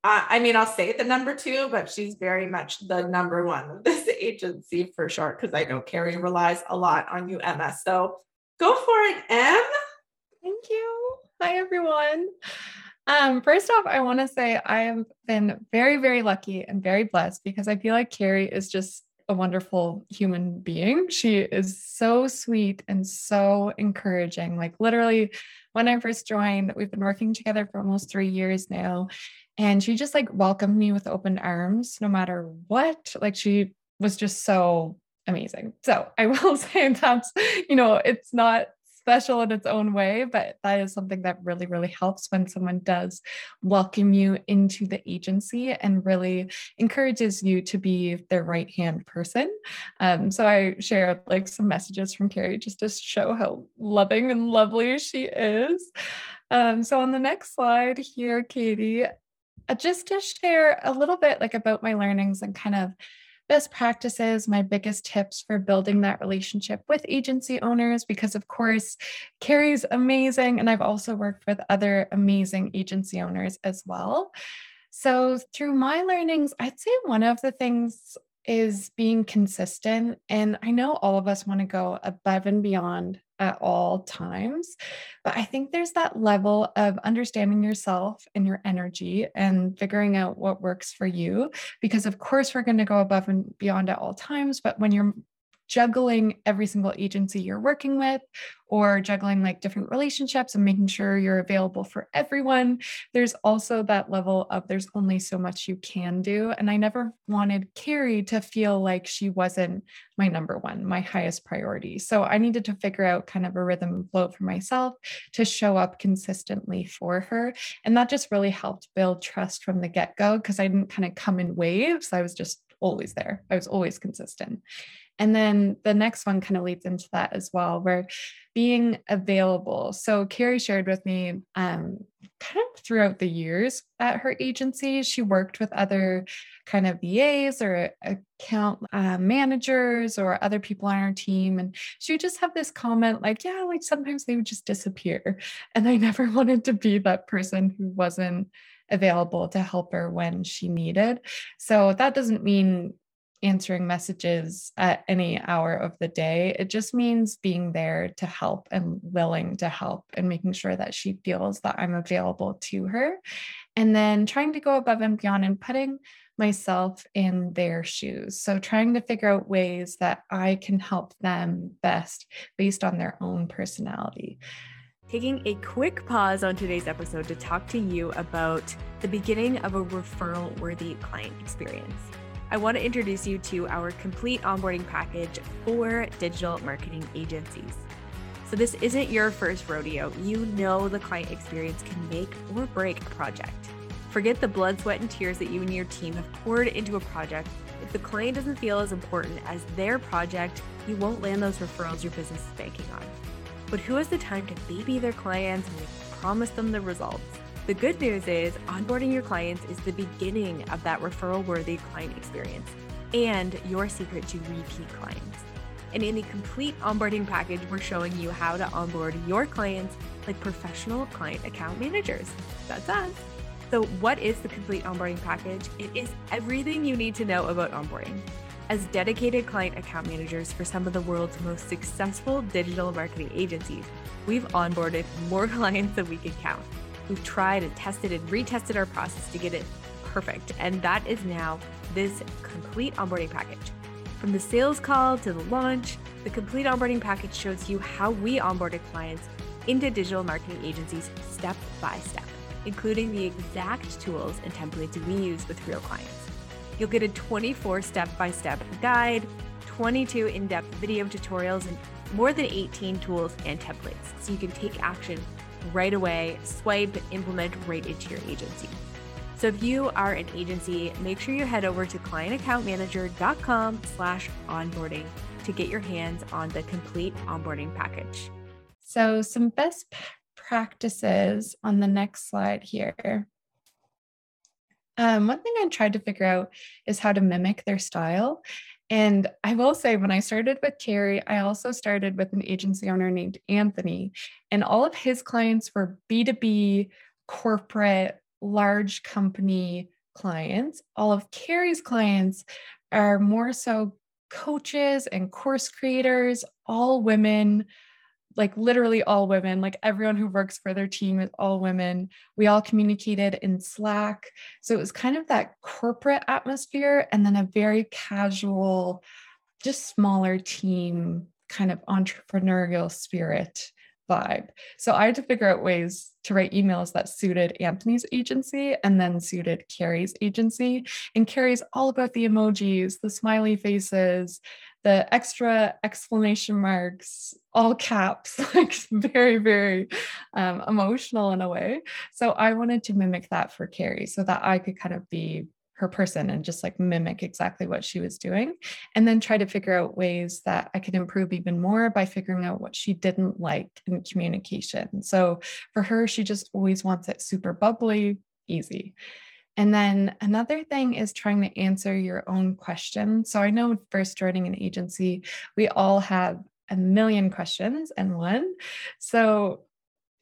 I 0.06 0.38
mean, 0.38 0.54
I'll 0.54 0.66
say 0.66 0.92
the 0.92 1.02
number 1.02 1.34
two, 1.34 1.68
but 1.70 1.90
she's 1.90 2.16
very 2.16 2.46
much 2.46 2.86
the 2.86 3.08
number 3.08 3.46
one 3.46 3.70
of 3.70 3.84
this 3.84 4.06
agency 4.20 4.92
for 4.94 5.08
sure, 5.08 5.34
because 5.40 5.58
I 5.58 5.64
know 5.64 5.80
Carrie 5.80 6.18
relies 6.18 6.62
a 6.68 6.76
lot 6.76 7.06
on 7.10 7.30
you, 7.30 7.38
Emma. 7.38 7.74
So 7.86 8.18
go 8.60 8.74
for 8.74 9.00
it, 9.00 9.24
Em. 9.30 9.62
Thank 10.42 10.68
you. 10.68 11.16
Hi, 11.40 11.56
everyone. 11.56 12.28
Um, 13.06 13.42
first 13.42 13.70
off, 13.70 13.86
I 13.86 14.00
want 14.00 14.20
to 14.20 14.28
say 14.28 14.58
I 14.64 14.82
have 14.82 15.04
been 15.26 15.66
very, 15.72 15.98
very 15.98 16.22
lucky 16.22 16.64
and 16.64 16.82
very 16.82 17.04
blessed 17.04 17.44
because 17.44 17.68
I 17.68 17.76
feel 17.76 17.94
like 17.94 18.10
Carrie 18.10 18.48
is 18.48 18.70
just 18.70 19.04
a 19.28 19.34
wonderful 19.34 20.06
human 20.08 20.60
being. 20.60 21.08
She 21.08 21.38
is 21.38 21.82
so 21.84 22.26
sweet 22.28 22.82
and 22.88 23.06
so 23.06 23.72
encouraging. 23.76 24.56
Like, 24.56 24.74
literally, 24.78 25.32
when 25.72 25.88
I 25.88 25.98
first 26.00 26.26
joined, 26.26 26.72
we've 26.76 26.90
been 26.90 27.00
working 27.00 27.34
together 27.34 27.66
for 27.70 27.78
almost 27.78 28.10
three 28.10 28.28
years 28.28 28.70
now. 28.70 29.08
And 29.56 29.82
she 29.82 29.96
just 29.96 30.14
like 30.14 30.32
welcomed 30.32 30.76
me 30.76 30.92
with 30.92 31.06
open 31.06 31.38
arms 31.38 31.98
no 32.00 32.08
matter 32.08 32.50
what. 32.68 33.14
Like, 33.20 33.36
she 33.36 33.72
was 33.98 34.16
just 34.16 34.44
so 34.44 34.96
amazing. 35.26 35.74
So 35.84 36.08
I 36.18 36.26
will 36.26 36.56
say 36.56 36.88
that's, 36.88 37.32
you 37.68 37.76
know, 37.76 37.96
it's 37.96 38.32
not 38.32 38.68
special 39.04 39.42
in 39.42 39.52
its 39.52 39.66
own 39.66 39.92
way, 39.92 40.24
but 40.24 40.56
that 40.62 40.80
is 40.80 40.94
something 40.94 41.20
that 41.22 41.36
really, 41.44 41.66
really 41.66 41.94
helps 42.00 42.32
when 42.32 42.48
someone 42.48 42.78
does 42.78 43.20
welcome 43.62 44.14
you 44.14 44.38
into 44.46 44.86
the 44.86 45.02
agency 45.06 45.72
and 45.72 46.06
really 46.06 46.50
encourages 46.78 47.42
you 47.42 47.60
to 47.60 47.76
be 47.76 48.14
their 48.30 48.42
right 48.42 48.70
hand 48.70 49.06
person. 49.06 49.50
Um, 50.00 50.30
so 50.30 50.46
I 50.46 50.76
shared 50.80 51.20
like 51.26 51.48
some 51.48 51.68
messages 51.68 52.14
from 52.14 52.30
Carrie 52.30 52.56
just 52.56 52.78
to 52.78 52.88
show 52.88 53.34
how 53.34 53.64
loving 53.78 54.30
and 54.30 54.48
lovely 54.48 54.98
she 54.98 55.24
is. 55.24 55.92
Um, 56.50 56.82
so 56.82 56.98
on 57.00 57.12
the 57.12 57.18
next 57.18 57.54
slide 57.54 57.98
here, 57.98 58.42
Katie, 58.42 59.04
uh, 59.04 59.74
just 59.76 60.06
to 60.08 60.20
share 60.20 60.80
a 60.82 60.92
little 60.92 61.18
bit 61.18 61.42
like 61.42 61.52
about 61.52 61.82
my 61.82 61.92
learnings 61.92 62.40
and 62.40 62.54
kind 62.54 62.74
of 62.74 62.92
best 63.48 63.70
practices, 63.70 64.48
my 64.48 64.62
biggest 64.62 65.06
tips 65.06 65.42
for 65.46 65.58
building 65.58 66.00
that 66.00 66.20
relationship 66.20 66.82
with 66.88 67.04
agency 67.08 67.60
owners, 67.60 68.04
because 68.04 68.34
of 68.34 68.48
course, 68.48 68.96
Carrie's 69.40 69.84
amazing. 69.90 70.60
And 70.60 70.68
I've 70.68 70.80
also 70.80 71.14
worked 71.14 71.46
with 71.46 71.60
other 71.68 72.08
amazing 72.12 72.70
agency 72.74 73.20
owners 73.20 73.58
as 73.64 73.82
well. 73.86 74.32
So, 74.90 75.38
through 75.52 75.74
my 75.74 76.02
learnings, 76.02 76.54
I'd 76.60 76.78
say 76.78 76.90
one 77.04 77.24
of 77.24 77.40
the 77.40 77.50
things 77.52 78.16
is 78.46 78.90
being 78.96 79.24
consistent. 79.24 80.18
And 80.28 80.58
I 80.62 80.70
know 80.70 80.94
all 80.94 81.18
of 81.18 81.28
us 81.28 81.46
want 81.46 81.60
to 81.60 81.66
go 81.66 81.98
above 82.02 82.46
and 82.46 82.62
beyond 82.62 83.20
at 83.38 83.58
all 83.60 84.00
times. 84.00 84.76
But 85.24 85.36
I 85.36 85.44
think 85.44 85.70
there's 85.70 85.92
that 85.92 86.20
level 86.20 86.70
of 86.76 86.98
understanding 86.98 87.62
yourself 87.62 88.24
and 88.34 88.46
your 88.46 88.60
energy 88.64 89.26
and 89.34 89.78
figuring 89.78 90.16
out 90.16 90.38
what 90.38 90.62
works 90.62 90.92
for 90.92 91.06
you. 91.06 91.50
Because, 91.80 92.06
of 92.06 92.18
course, 92.18 92.54
we're 92.54 92.62
going 92.62 92.78
to 92.78 92.84
go 92.84 92.98
above 92.98 93.28
and 93.28 93.56
beyond 93.58 93.90
at 93.90 93.98
all 93.98 94.14
times. 94.14 94.60
But 94.60 94.78
when 94.78 94.92
you're 94.92 95.14
juggling 95.68 96.36
every 96.46 96.66
single 96.66 96.92
agency 96.96 97.40
you're 97.40 97.60
working 97.60 97.98
with 97.98 98.22
or 98.66 99.00
juggling 99.00 99.42
like 99.42 99.60
different 99.60 99.90
relationships 99.90 100.54
and 100.54 100.64
making 100.64 100.86
sure 100.86 101.18
you're 101.18 101.38
available 101.38 101.84
for 101.84 102.08
everyone. 102.12 102.78
There's 103.12 103.34
also 103.44 103.82
that 103.84 104.10
level 104.10 104.46
of 104.50 104.66
there's 104.66 104.88
only 104.94 105.18
so 105.18 105.38
much 105.38 105.68
you 105.68 105.76
can 105.76 106.22
do 106.22 106.50
and 106.50 106.70
i 106.70 106.76
never 106.76 107.12
wanted 107.28 107.72
carrie 107.74 108.22
to 108.24 108.40
feel 108.40 108.80
like 108.80 109.06
she 109.06 109.30
wasn't 109.30 109.84
my 110.16 110.28
number 110.28 110.58
one 110.58 110.84
my 110.84 111.00
highest 111.00 111.44
priority. 111.44 111.98
So 111.98 112.22
i 112.24 112.38
needed 112.38 112.64
to 112.66 112.74
figure 112.74 113.04
out 113.04 113.26
kind 113.26 113.46
of 113.46 113.56
a 113.56 113.64
rhythm 113.64 113.90
and 113.90 114.10
flow 114.10 114.28
for 114.28 114.44
myself 114.44 114.94
to 115.32 115.44
show 115.44 115.76
up 115.76 115.98
consistently 115.98 116.84
for 116.84 117.20
her 117.20 117.54
and 117.84 117.96
that 117.96 118.08
just 118.08 118.30
really 118.30 118.50
helped 118.50 118.88
build 118.96 119.22
trust 119.22 119.64
from 119.64 119.80
the 119.80 119.88
get-go 119.88 120.38
because 120.38 120.58
i 120.58 120.66
didn't 120.66 120.90
kind 120.90 121.06
of 121.06 121.14
come 121.14 121.38
in 121.38 121.54
waves. 121.54 122.12
I 122.12 122.22
was 122.22 122.34
just 122.34 122.60
always 122.80 123.14
there. 123.14 123.42
I 123.50 123.54
was 123.54 123.66
always 123.66 123.98
consistent 123.98 124.60
and 125.18 125.34
then 125.34 125.76
the 125.84 125.94
next 125.94 126.26
one 126.26 126.40
kind 126.40 126.56
of 126.56 126.64
leads 126.64 126.84
into 126.84 127.08
that 127.12 127.32
as 127.32 127.50
well, 127.52 127.80
where 127.80 128.06
being 128.54 128.98
available. 129.08 129.92
So 129.92 130.26
Carrie 130.26 130.58
shared 130.58 130.86
with 130.86 131.04
me 131.06 131.42
um, 131.54 131.98
kind 132.40 132.66
of 132.74 132.80
throughout 132.80 133.18
the 133.18 133.28
years 133.28 133.82
at 133.98 134.20
her 134.20 134.36
agency, 134.40 135.02
she 135.02 135.22
worked 135.22 135.60
with 135.60 135.72
other 135.72 136.26
kind 136.66 136.86
of 136.86 137.00
VAs 137.00 137.62
or 137.62 137.90
account 138.02 138.80
uh, 138.92 139.18
managers 139.18 140.18
or 140.18 140.42
other 140.42 140.60
people 140.60 140.88
on 140.88 141.00
her 141.00 141.12
team. 141.12 141.58
And 141.58 141.74
she 141.98 142.12
would 142.12 142.20
just 142.20 142.40
have 142.40 142.54
this 142.54 142.70
comment 142.70 143.22
like, 143.22 143.44
yeah, 143.44 143.64
like 143.66 143.82
sometimes 143.82 144.24
they 144.24 144.36
would 144.36 144.46
just 144.46 144.66
disappear. 144.66 145.38
And 145.74 145.88
I 145.88 145.96
never 145.96 146.30
wanted 146.30 146.64
to 146.64 146.72
be 146.72 146.98
that 146.98 147.26
person 147.26 147.74
who 147.78 147.88
wasn't 147.88 148.48
available 148.90 149.48
to 149.48 149.60
help 149.60 149.92
her 149.92 150.10
when 150.10 150.44
she 150.44 150.68
needed. 150.68 151.20
So 151.58 151.92
that 151.94 152.14
doesn't 152.14 152.42
mean 152.42 152.94
answering 153.44 153.86
messages 153.86 154.72
at 154.76 155.04
any 155.06 155.40
hour 155.40 155.74
of 155.74 155.92
the 156.00 156.08
day. 156.08 156.56
It 156.58 156.70
just 156.70 156.94
means 156.94 157.36
being 157.36 157.72
there 157.72 158.12
to 158.16 158.26
help 158.26 158.68
and 158.72 158.98
willing 159.02 159.56
to 159.58 159.68
help 159.68 160.06
and 160.14 160.28
making 160.28 160.54
sure 160.54 160.74
that 160.74 160.94
she 160.94 161.18
feels 161.24 161.60
that 161.60 161.78
I'm 161.78 161.94
available 161.94 162.58
to 162.62 162.86
her. 162.86 163.16
And 163.76 163.94
then 163.94 164.26
trying 164.26 164.54
to 164.54 164.60
go 164.60 164.76
above 164.76 165.02
and 165.02 165.18
beyond 165.18 165.44
and 165.44 165.60
putting 165.60 165.98
myself 166.38 167.04
in 167.14 167.52
their 167.52 167.84
shoes. 167.84 168.40
So 168.40 168.58
trying 168.58 168.94
to 168.94 169.00
figure 169.00 169.28
out 169.28 169.48
ways 169.48 169.98
that 170.00 170.22
I 170.30 170.56
can 170.56 170.80
help 170.80 171.14
them 171.20 171.72
best 171.82 172.26
based 172.58 172.82
on 172.82 172.98
their 172.98 173.16
own 173.20 173.46
personality. 173.46 174.38
Taking 175.08 175.42
a 175.44 175.54
quick 175.56 176.06
pause 176.06 176.42
on 176.42 176.56
today's 176.56 176.88
episode 176.88 177.28
to 177.28 177.36
talk 177.36 177.68
to 177.68 177.78
you 177.78 178.10
about 178.12 178.74
the 179.00 179.06
beginning 179.06 179.58
of 179.58 179.74
a 179.74 179.84
referral 179.84 180.58
worthy 180.58 180.94
client 180.94 181.34
experience. 181.40 181.92
I 182.54 182.56
want 182.56 182.76
to 182.76 182.84
introduce 182.84 183.26
you 183.26 183.38
to 183.38 183.66
our 183.66 183.90
complete 183.90 184.40
onboarding 184.42 184.86
package 184.86 185.40
for 185.64 186.06
digital 186.20 186.60
marketing 186.60 187.04
agencies. 187.12 187.74
So, 188.48 188.54
this 188.54 188.74
isn't 188.74 189.10
your 189.10 189.32
first 189.32 189.68
rodeo. 189.68 190.12
You 190.22 190.46
know 190.46 190.86
the 190.86 191.00
client 191.00 191.32
experience 191.32 191.82
can 191.82 192.08
make 192.08 192.32
or 192.54 192.66
break 192.66 193.00
a 193.00 193.04
project. 193.06 193.50
Forget 194.10 194.40
the 194.40 194.46
blood, 194.46 194.80
sweat, 194.80 195.00
and 195.00 195.10
tears 195.10 195.36
that 195.38 195.50
you 195.50 195.62
and 195.62 195.74
your 195.74 195.86
team 195.86 196.14
have 196.14 196.32
poured 196.44 196.68
into 196.68 196.94
a 196.94 197.00
project. 197.00 197.48
If 197.82 197.92
the 197.92 197.98
client 197.98 198.36
doesn't 198.36 198.60
feel 198.60 198.78
as 198.78 198.92
important 198.92 199.40
as 199.46 199.64
their 199.74 199.98
project, 199.98 200.62
you 200.86 200.94
won't 200.94 201.22
land 201.22 201.42
those 201.42 201.58
referrals 201.58 202.04
your 202.04 202.12
business 202.12 202.40
is 202.40 202.52
banking 202.56 202.86
on. 202.92 203.02
But 203.68 203.80
who 203.80 203.96
has 203.96 204.06
the 204.06 204.18
time 204.18 204.46
to 204.46 204.54
baby 204.72 205.00
their 205.00 205.12
clients 205.12 205.68
and 205.68 205.88
promise 206.20 206.50
them 206.50 206.70
the 206.70 206.80
results? 206.80 207.24
The 207.66 207.72
good 207.72 207.98
news 207.98 208.28
is 208.28 208.52
onboarding 208.66 209.10
your 209.10 209.22
clients 209.22 209.64
is 209.70 209.78
the 209.80 209.92
beginning 209.92 210.68
of 210.68 210.82
that 210.84 211.00
referral 211.00 211.42
worthy 211.46 211.78
client 211.78 212.14
experience 212.14 212.68
and 213.14 213.58
your 213.70 213.88
secret 213.88 214.28
to 214.28 214.38
repeat 214.40 214.86
clients. 215.00 215.38
And 215.94 216.02
in 216.02 216.14
the 216.14 216.22
complete 216.24 216.78
onboarding 216.80 217.26
package, 217.26 217.60
we're 217.70 217.78
showing 217.78 218.14
you 218.18 218.30
how 218.30 218.58
to 218.58 218.68
onboard 218.72 219.14
your 219.26 219.46
clients 219.46 219.96
like 220.26 220.38
professional 220.40 221.06
client 221.06 221.42
account 221.46 221.80
managers. 221.80 222.30
That's 222.68 222.86
us. 222.90 223.10
So, 223.70 223.84
what 223.84 224.18
is 224.18 224.38
the 224.40 224.48
complete 224.48 224.84
onboarding 224.84 225.22
package? 225.22 225.66
It 225.78 225.88
is 225.94 226.10
everything 226.32 226.84
you 226.84 226.96
need 226.96 227.14
to 227.14 227.24
know 227.24 227.46
about 227.46 227.72
onboarding. 227.72 228.20
As 228.68 228.84
dedicated 228.86 229.46
client 229.46 229.78
account 229.78 230.06
managers 230.06 230.52
for 230.52 230.66
some 230.66 230.86
of 230.86 230.92
the 230.92 231.00
world's 231.00 231.40
most 231.40 231.70
successful 231.70 232.42
digital 232.42 232.92
marketing 232.92 233.30
agencies, 233.34 233.86
we've 234.26 234.46
onboarded 234.48 235.06
more 235.30 235.48
clients 235.58 235.96
than 235.96 236.10
we 236.10 236.18
can 236.18 236.32
count. 236.42 236.62
We've 237.08 237.22
tried 237.24 237.62
and 237.62 237.74
tested 237.76 238.12
and 238.12 238.26
retested 238.28 238.76
our 238.76 238.86
process 238.86 239.30
to 239.32 239.38
get 239.38 239.54
it 239.54 239.64
perfect. 240.04 240.52
And 240.58 240.80
that 240.82 241.06
is 241.06 241.22
now 241.24 241.58
this 241.94 242.22
complete 242.42 242.94
onboarding 242.94 243.30
package. 243.30 243.70
From 244.20 244.32
the 244.32 244.40
sales 244.40 244.80
call 244.80 245.18
to 245.18 245.32
the 245.32 245.42
launch, 245.44 245.98
the 246.22 246.30
complete 246.30 246.66
onboarding 246.66 247.00
package 247.00 247.34
shows 247.34 247.68
you 247.68 247.78
how 247.78 248.12
we 248.12 248.38
onboarded 248.38 248.80
clients 248.92 249.28
into 249.66 249.90
digital 249.90 250.24
marketing 250.24 250.64
agencies 250.64 251.10
step 251.28 251.56
by 251.80 251.98
step, 251.98 252.24
including 252.64 253.12
the 253.12 253.24
exact 253.24 254.00
tools 254.00 254.40
and 254.44 254.52
templates 254.54 254.96
we 255.06 255.14
use 255.14 255.46
with 255.48 255.66
real 255.68 255.80
clients. 255.80 256.10
You'll 256.78 256.88
get 256.88 257.02
a 257.02 257.08
24 257.08 257.82
step 257.82 258.08
by 258.16 258.30
step 258.30 258.60
guide, 258.80 259.26
22 259.66 260.28
in 260.28 260.46
depth 260.46 260.72
video 260.76 261.04
tutorials, 261.04 261.66
and 261.66 261.76
more 262.14 262.32
than 262.32 262.46
18 262.46 262.98
tools 263.00 263.36
and 263.44 263.60
templates 263.60 264.20
so 264.20 264.32
you 264.32 264.38
can 264.38 264.50
take 264.52 264.80
action 264.82 265.20
right 265.72 265.94
away, 265.94 266.38
swipe, 266.44 266.96
implement 267.12 267.54
right 267.66 267.84
into 267.86 268.10
your 268.10 268.20
agency. 268.28 268.68
So 269.36 269.48
if 269.48 269.62
you 269.62 269.90
are 269.90 270.12
an 270.12 270.26
agency, 270.34 270.92
make 271.00 271.20
sure 271.20 271.34
you 271.34 271.44
head 271.44 271.64
over 271.64 271.84
to 271.84 271.98
clientaccountmanager.com 271.98 273.80
slash 273.96 274.30
onboarding 274.48 275.06
to 275.44 275.52
get 275.52 275.68
your 275.68 275.80
hands 275.80 276.24
on 276.32 276.48
the 276.50 276.62
complete 276.64 277.14
onboarding 277.26 277.74
package. 277.74 278.30
So, 278.80 279.22
some 279.22 279.48
best 279.48 279.92
practices 280.36 281.56
on 281.64 281.80
the 281.80 281.86
next 281.86 282.30
slide 282.30 282.62
here. 282.62 283.26
Um, 284.96 285.26
one 285.26 285.42
thing 285.42 285.52
I 285.58 285.68
tried 285.68 285.94
to 285.94 285.98
figure 285.98 286.26
out 286.26 286.52
is 286.86 286.98
how 286.98 287.12
to 287.12 287.20
mimic 287.20 287.64
their 287.64 287.78
style. 287.78 288.42
And 288.94 289.26
I 289.42 289.56
will 289.56 289.74
say, 289.74 289.96
when 289.96 290.12
I 290.12 290.20
started 290.20 290.60
with 290.62 290.74
Carrie, 290.78 291.20
I 291.26 291.40
also 291.40 291.72
started 291.72 292.16
with 292.16 292.32
an 292.32 292.44
agency 292.46 292.88
owner 292.88 293.10
named 293.10 293.38
Anthony, 293.48 294.12
and 294.52 294.62
all 294.62 294.84
of 294.84 294.94
his 294.94 295.20
clients 295.20 295.72
were 295.74 295.98
B2B, 296.08 296.90
corporate, 297.26 298.20
large 298.40 299.02
company 299.02 299.88
clients. 300.14 300.80
All 300.94 301.10
of 301.10 301.28
Carrie's 301.32 301.80
clients 301.80 302.44
are 302.92 303.18
more 303.18 303.52
so 303.52 303.96
coaches 304.30 305.08
and 305.08 305.32
course 305.32 305.68
creators, 305.68 306.44
all 306.64 307.02
women, 307.02 307.64
like 308.36 308.56
literally 308.56 309.02
all 309.02 309.28
women, 309.28 309.60
like 309.60 309.76
everyone 309.82 310.16
who 310.16 310.26
works 310.26 310.58
for 310.58 310.74
their 310.74 310.88
team 310.88 311.20
is 311.20 311.30
all 311.38 311.60
women. 311.60 312.08
We 312.36 312.46
all 312.46 312.62
communicated 312.62 313.38
in 313.42 313.60
Slack. 313.60 314.26
So 314.62 314.74
it 314.74 314.78
was 314.78 314.92
kind 314.92 315.16
of 315.16 315.26
that 315.28 315.54
corporate 315.60 316.24
atmosphere 316.28 317.06
and 317.12 317.24
then 317.24 317.36
a 317.36 317.44
very 317.44 317.84
casual, 317.90 319.02
just 319.62 319.88
smaller 319.88 320.38
team 320.38 321.28
kind 321.48 321.70
of 321.70 321.84
entrepreneurial 321.86 322.90
spirit 322.90 323.70
vibe. 324.10 324.48
So 324.78 324.92
I 324.92 325.06
had 325.06 325.14
to 325.16 325.22
figure 325.22 325.48
out 325.48 325.62
ways 325.62 326.10
to 326.24 326.34
write 326.34 326.52
emails 326.52 326.92
that 326.92 327.08
suited 327.08 327.56
Anthony's 327.60 328.04
agency 328.12 328.74
and 328.84 329.00
then 329.00 329.20
suited 329.20 329.64
Carrie's 329.68 330.14
agency. 330.20 330.86
And 331.14 331.26
Carrie's 331.26 331.62
all 331.72 331.88
about 331.88 332.12
the 332.12 332.26
emojis, 332.26 333.00
the 333.00 333.10
smiley 333.10 333.56
faces, 333.56 334.40
the 334.84 335.12
extra 335.12 335.74
exclamation 335.82 336.56
marks, 336.56 337.34
all 337.52 337.74
caps, 337.74 338.38
like 338.54 338.74
very, 338.92 339.38
very 339.38 339.88
um, 340.34 340.62
emotional 340.68 341.32
in 341.32 341.40
a 341.40 341.48
way. 341.48 341.82
So 342.12 342.30
I 342.30 342.52
wanted 342.52 342.84
to 342.84 342.94
mimic 342.94 343.28
that 343.30 343.52
for 343.52 343.66
Carrie 343.66 344.06
so 344.06 344.22
that 344.22 344.44
I 344.44 344.58
could 344.58 344.78
kind 344.78 344.94
of 344.94 345.08
be 345.08 345.46
her 345.76 345.88
person 345.88 346.30
and 346.30 346.44
just 346.44 346.62
like 346.62 346.78
mimic 346.78 347.22
exactly 347.22 347.66
what 347.66 347.84
she 347.84 347.98
was 347.98 348.18
doing 348.18 348.54
and 348.94 349.08
then 349.08 349.18
try 349.18 349.36
to 349.36 349.46
figure 349.46 349.76
out 349.76 349.96
ways 349.96 350.40
that 350.46 350.70
I 350.72 350.78
could 350.78 350.94
improve 350.94 351.32
even 351.32 351.60
more 351.60 351.90
by 351.90 352.04
figuring 352.04 352.44
out 352.44 352.60
what 352.60 352.76
she 352.76 352.94
didn't 352.94 353.40
like 353.40 353.70
in 353.86 354.02
communication. 354.02 355.02
So 355.02 355.40
for 355.72 355.82
her 355.82 356.06
she 356.06 356.22
just 356.22 356.48
always 356.52 356.84
wants 356.84 357.08
it 357.08 357.20
super 357.20 357.52
bubbly, 357.52 358.18
easy. 358.46 358.94
And 359.56 359.72
then 359.72 360.16
another 360.20 360.64
thing 360.64 360.94
is 360.94 361.12
trying 361.12 361.42
to 361.42 361.58
answer 361.58 361.96
your 361.96 362.28
own 362.28 362.56
question. 362.56 363.24
So 363.24 363.40
I 363.40 363.50
know 363.50 363.78
first 363.90 364.18
joining 364.18 364.46
an 364.46 364.60
agency, 364.60 365.22
we 365.56 365.68
all 365.68 366.00
have 366.00 366.40
a 366.70 366.76
million 366.76 367.30
questions 367.30 367.92
and 367.96 368.16
one. 368.16 368.54
So 368.98 369.60